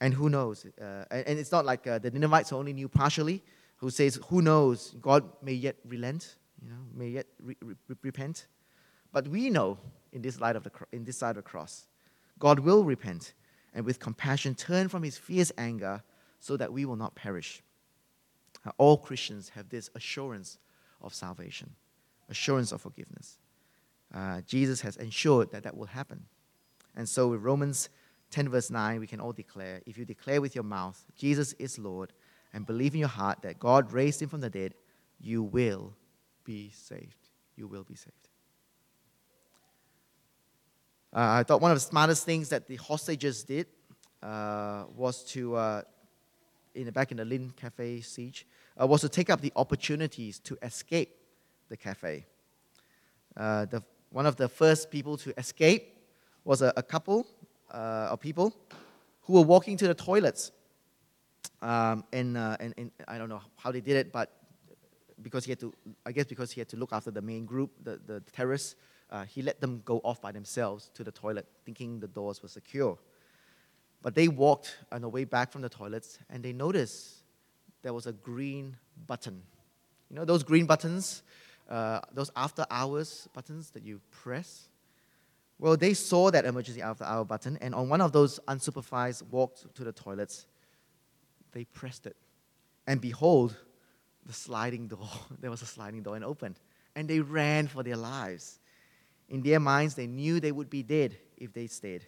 And 0.00 0.12
who 0.12 0.28
knows? 0.28 0.66
Uh, 0.80 1.04
and 1.10 1.38
it's 1.38 1.52
not 1.52 1.64
like 1.64 1.86
uh, 1.86 1.98
the 1.98 2.10
Ninevites 2.10 2.52
only 2.52 2.72
knew 2.72 2.88
partially, 2.88 3.42
who 3.76 3.90
says, 3.90 4.18
who 4.28 4.42
knows, 4.42 4.94
God 5.00 5.24
may 5.42 5.52
yet 5.52 5.76
relent, 5.86 6.36
you 6.62 6.70
know, 6.70 6.76
may 6.94 7.08
yet 7.08 7.26
re- 7.42 7.56
re- 7.62 7.96
repent. 8.02 8.46
But 9.12 9.28
we 9.28 9.50
know 9.50 9.78
in 10.12 10.22
this, 10.22 10.40
light 10.40 10.56
of 10.56 10.64
the, 10.64 10.70
in 10.92 11.04
this 11.04 11.18
side 11.18 11.30
of 11.30 11.36
the 11.36 11.42
cross, 11.42 11.86
God 12.38 12.58
will 12.58 12.84
repent 12.84 13.34
and 13.74 13.84
with 13.84 13.98
compassion 13.98 14.54
turn 14.54 14.88
from 14.88 15.02
his 15.02 15.18
fierce 15.18 15.52
anger 15.58 16.02
so 16.40 16.56
that 16.56 16.72
we 16.72 16.84
will 16.84 16.96
not 16.96 17.14
perish. 17.14 17.62
All 18.78 18.96
Christians 18.96 19.50
have 19.50 19.68
this 19.68 19.90
assurance 19.94 20.58
of 21.02 21.12
salvation, 21.12 21.70
assurance 22.28 22.72
of 22.72 22.80
forgiveness. 22.80 23.38
Uh, 24.14 24.40
Jesus 24.42 24.80
has 24.80 24.96
ensured 24.96 25.50
that 25.52 25.64
that 25.64 25.76
will 25.76 25.86
happen. 25.86 26.24
And 26.96 27.08
so, 27.08 27.28
with 27.28 27.42
Romans 27.42 27.88
10, 28.34 28.48
verse 28.48 28.68
9, 28.68 28.98
we 28.98 29.06
can 29.06 29.20
all 29.20 29.32
declare 29.32 29.80
if 29.86 29.96
you 29.96 30.04
declare 30.04 30.40
with 30.40 30.56
your 30.56 30.64
mouth, 30.64 31.00
Jesus 31.16 31.52
is 31.52 31.78
Lord, 31.78 32.12
and 32.52 32.66
believe 32.66 32.92
in 32.92 32.98
your 32.98 33.08
heart 33.08 33.42
that 33.42 33.60
God 33.60 33.92
raised 33.92 34.20
him 34.20 34.28
from 34.28 34.40
the 34.40 34.50
dead, 34.50 34.74
you 35.20 35.44
will 35.44 35.92
be 36.44 36.72
saved. 36.74 37.28
You 37.54 37.68
will 37.68 37.84
be 37.84 37.94
saved. 37.94 38.28
Uh, 41.12 41.38
I 41.38 41.42
thought 41.44 41.60
one 41.60 41.70
of 41.70 41.76
the 41.76 41.80
smartest 41.80 42.24
things 42.24 42.48
that 42.48 42.66
the 42.66 42.74
hostages 42.74 43.44
did 43.44 43.68
uh, 44.20 44.86
was 44.96 45.22
to, 45.26 45.54
uh, 45.54 45.82
in 46.74 46.86
the, 46.86 46.92
back 46.92 47.12
in 47.12 47.18
the 47.18 47.24
Lindt 47.24 47.54
Cafe 47.54 48.00
siege, 48.00 48.48
uh, 48.80 48.84
was 48.84 49.02
to 49.02 49.08
take 49.08 49.30
up 49.30 49.42
the 49.42 49.52
opportunities 49.54 50.40
to 50.40 50.58
escape 50.60 51.14
the 51.68 51.76
cafe. 51.76 52.26
Uh, 53.36 53.66
the, 53.66 53.80
one 54.10 54.26
of 54.26 54.34
the 54.34 54.48
first 54.48 54.90
people 54.90 55.16
to 55.18 55.32
escape 55.38 55.94
was 56.44 56.62
a, 56.62 56.72
a 56.76 56.82
couple 56.82 57.28
uh, 57.74 58.08
of 58.12 58.20
people 58.20 58.54
who 59.22 59.34
were 59.34 59.42
walking 59.42 59.76
to 59.78 59.88
the 59.88 59.94
toilets. 59.94 60.52
Um, 61.60 62.04
and, 62.12 62.36
uh, 62.36 62.56
and, 62.60 62.74
and 62.76 62.90
I 63.08 63.18
don't 63.18 63.28
know 63.28 63.40
how 63.56 63.72
they 63.72 63.80
did 63.80 63.96
it, 63.96 64.12
but 64.12 64.30
because 65.22 65.44
he 65.44 65.50
had 65.50 65.60
to, 65.60 65.72
I 66.04 66.12
guess 66.12 66.26
because 66.26 66.52
he 66.52 66.60
had 66.60 66.68
to 66.68 66.76
look 66.76 66.92
after 66.92 67.10
the 67.10 67.22
main 67.22 67.46
group, 67.46 67.70
the, 67.82 68.00
the 68.06 68.20
terrorists, 68.32 68.76
uh, 69.10 69.24
he 69.24 69.42
let 69.42 69.60
them 69.60 69.82
go 69.84 69.98
off 70.04 70.20
by 70.20 70.32
themselves 70.32 70.90
to 70.94 71.04
the 71.04 71.12
toilet, 71.12 71.46
thinking 71.64 72.00
the 72.00 72.08
doors 72.08 72.42
were 72.42 72.48
secure. 72.48 72.98
But 74.02 74.14
they 74.14 74.28
walked 74.28 74.76
on 74.92 75.00
the 75.00 75.08
way 75.08 75.24
back 75.24 75.50
from 75.50 75.62
the 75.62 75.68
toilets, 75.68 76.18
and 76.28 76.42
they 76.42 76.52
noticed 76.52 77.22
there 77.82 77.94
was 77.94 78.06
a 78.06 78.12
green 78.12 78.76
button. 79.06 79.42
You 80.10 80.16
know 80.16 80.24
those 80.24 80.42
green 80.42 80.66
buttons, 80.66 81.22
uh, 81.70 82.00
those 82.12 82.30
after 82.36 82.66
hours 82.70 83.28
buttons 83.32 83.70
that 83.70 83.82
you 83.82 84.00
press? 84.10 84.68
Well, 85.58 85.76
they 85.76 85.94
saw 85.94 86.30
that 86.30 86.44
emergency 86.44 86.82
after 86.82 87.04
hour 87.04 87.24
button, 87.24 87.58
and 87.60 87.74
on 87.74 87.88
one 87.88 88.00
of 88.00 88.12
those 88.12 88.40
unsupervised 88.48 89.22
walks 89.30 89.64
to 89.74 89.84
the 89.84 89.92
toilets, 89.92 90.46
they 91.52 91.64
pressed 91.64 92.06
it. 92.06 92.16
And 92.86 93.00
behold, 93.00 93.56
the 94.26 94.32
sliding 94.32 94.88
door. 94.88 95.08
there 95.40 95.50
was 95.50 95.62
a 95.62 95.66
sliding 95.66 96.02
door 96.02 96.16
and 96.16 96.24
opened. 96.24 96.60
And 96.96 97.08
they 97.08 97.20
ran 97.20 97.66
for 97.66 97.82
their 97.82 97.96
lives. 97.96 98.58
In 99.28 99.42
their 99.42 99.60
minds, 99.60 99.94
they 99.94 100.06
knew 100.06 100.40
they 100.40 100.52
would 100.52 100.70
be 100.70 100.82
dead 100.82 101.16
if 101.36 101.52
they 101.52 101.66
stayed. 101.66 102.06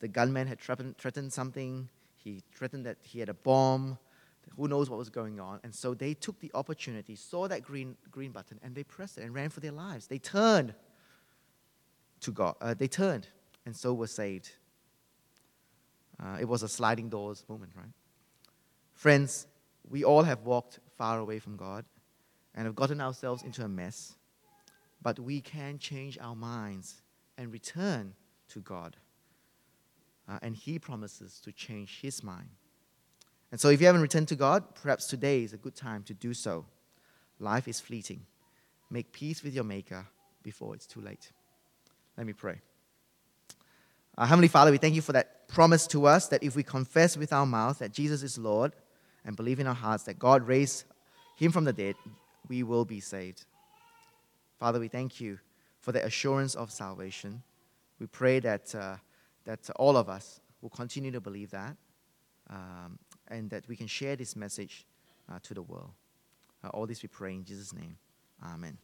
The 0.00 0.08
gunman 0.08 0.46
had 0.46 0.60
threatened 0.60 1.32
something. 1.32 1.88
He 2.16 2.42
threatened 2.54 2.86
that 2.86 2.98
he 3.02 3.20
had 3.20 3.28
a 3.28 3.34
bomb. 3.34 3.98
Who 4.56 4.68
knows 4.68 4.90
what 4.90 4.98
was 4.98 5.10
going 5.10 5.38
on? 5.38 5.60
And 5.62 5.74
so 5.74 5.94
they 5.94 6.14
took 6.14 6.38
the 6.40 6.50
opportunity, 6.54 7.14
saw 7.14 7.48
that 7.48 7.62
green, 7.62 7.96
green 8.10 8.32
button, 8.32 8.58
and 8.62 8.74
they 8.74 8.82
pressed 8.82 9.18
it 9.18 9.22
and 9.22 9.34
ran 9.34 9.48
for 9.48 9.60
their 9.60 9.72
lives. 9.72 10.06
They 10.06 10.18
turned 10.18 10.74
to 12.20 12.32
God. 12.32 12.54
Uh, 12.60 12.74
they 12.74 12.88
turned, 12.88 13.28
and 13.66 13.74
so 13.74 13.94
were 13.94 14.06
saved. 14.06 14.50
Uh, 16.22 16.36
it 16.40 16.44
was 16.44 16.62
a 16.62 16.68
sliding 16.68 17.08
doors 17.08 17.44
moment, 17.48 17.72
right? 17.74 17.92
Friends, 18.94 19.46
we 19.88 20.04
all 20.04 20.22
have 20.22 20.40
walked 20.40 20.78
far 20.98 21.18
away 21.18 21.38
from 21.38 21.56
God 21.56 21.84
and 22.54 22.66
have 22.66 22.74
gotten 22.74 23.00
ourselves 23.00 23.42
into 23.42 23.64
a 23.64 23.68
mess, 23.68 24.14
but 25.00 25.18
we 25.18 25.40
can 25.40 25.78
change 25.78 26.18
our 26.20 26.36
minds 26.36 27.02
and 27.38 27.52
return 27.52 28.14
to 28.48 28.60
God. 28.60 28.96
Uh, 30.28 30.38
and 30.42 30.54
He 30.54 30.78
promises 30.78 31.40
to 31.40 31.52
change 31.52 32.00
His 32.02 32.22
mind. 32.22 32.50
And 33.50 33.60
so, 33.60 33.68
if 33.70 33.80
you 33.80 33.86
haven't 33.86 34.02
returned 34.02 34.28
to 34.28 34.36
God, 34.36 34.74
perhaps 34.74 35.06
today 35.06 35.42
is 35.42 35.52
a 35.52 35.56
good 35.56 35.74
time 35.74 36.02
to 36.04 36.14
do 36.14 36.34
so. 36.34 36.66
Life 37.38 37.66
is 37.66 37.80
fleeting. 37.80 38.26
Make 38.90 39.12
peace 39.12 39.42
with 39.42 39.54
your 39.54 39.64
Maker 39.64 40.06
before 40.42 40.74
it's 40.74 40.86
too 40.86 41.00
late. 41.00 41.32
Let 42.20 42.26
me 42.26 42.34
pray. 42.34 42.60
Our 44.18 44.26
Heavenly 44.26 44.48
Father, 44.48 44.70
we 44.70 44.76
thank 44.76 44.94
you 44.94 45.00
for 45.00 45.12
that 45.12 45.48
promise 45.48 45.86
to 45.86 46.04
us 46.04 46.28
that 46.28 46.42
if 46.42 46.54
we 46.54 46.62
confess 46.62 47.16
with 47.16 47.32
our 47.32 47.46
mouth 47.46 47.78
that 47.78 47.92
Jesus 47.92 48.22
is 48.22 48.36
Lord 48.36 48.74
and 49.24 49.34
believe 49.36 49.58
in 49.58 49.66
our 49.66 49.74
hearts 49.74 50.04
that 50.04 50.18
God 50.18 50.46
raised 50.46 50.84
him 51.38 51.50
from 51.50 51.64
the 51.64 51.72
dead, 51.72 51.94
we 52.46 52.62
will 52.62 52.84
be 52.84 53.00
saved. 53.00 53.46
Father, 54.58 54.78
we 54.78 54.88
thank 54.88 55.18
you 55.18 55.38
for 55.78 55.92
the 55.92 56.04
assurance 56.04 56.54
of 56.54 56.70
salvation. 56.70 57.42
We 57.98 58.06
pray 58.06 58.38
that, 58.40 58.74
uh, 58.74 58.96
that 59.46 59.70
all 59.76 59.96
of 59.96 60.10
us 60.10 60.40
will 60.60 60.68
continue 60.68 61.12
to 61.12 61.22
believe 61.22 61.50
that 61.52 61.74
um, 62.50 62.98
and 63.28 63.48
that 63.48 63.66
we 63.66 63.76
can 63.76 63.86
share 63.86 64.14
this 64.14 64.36
message 64.36 64.84
uh, 65.32 65.38
to 65.44 65.54
the 65.54 65.62
world. 65.62 65.92
Uh, 66.62 66.68
all 66.68 66.86
this 66.86 67.02
we 67.02 67.08
pray 67.08 67.32
in 67.32 67.44
Jesus' 67.44 67.72
name. 67.72 67.96
Amen. 68.44 68.76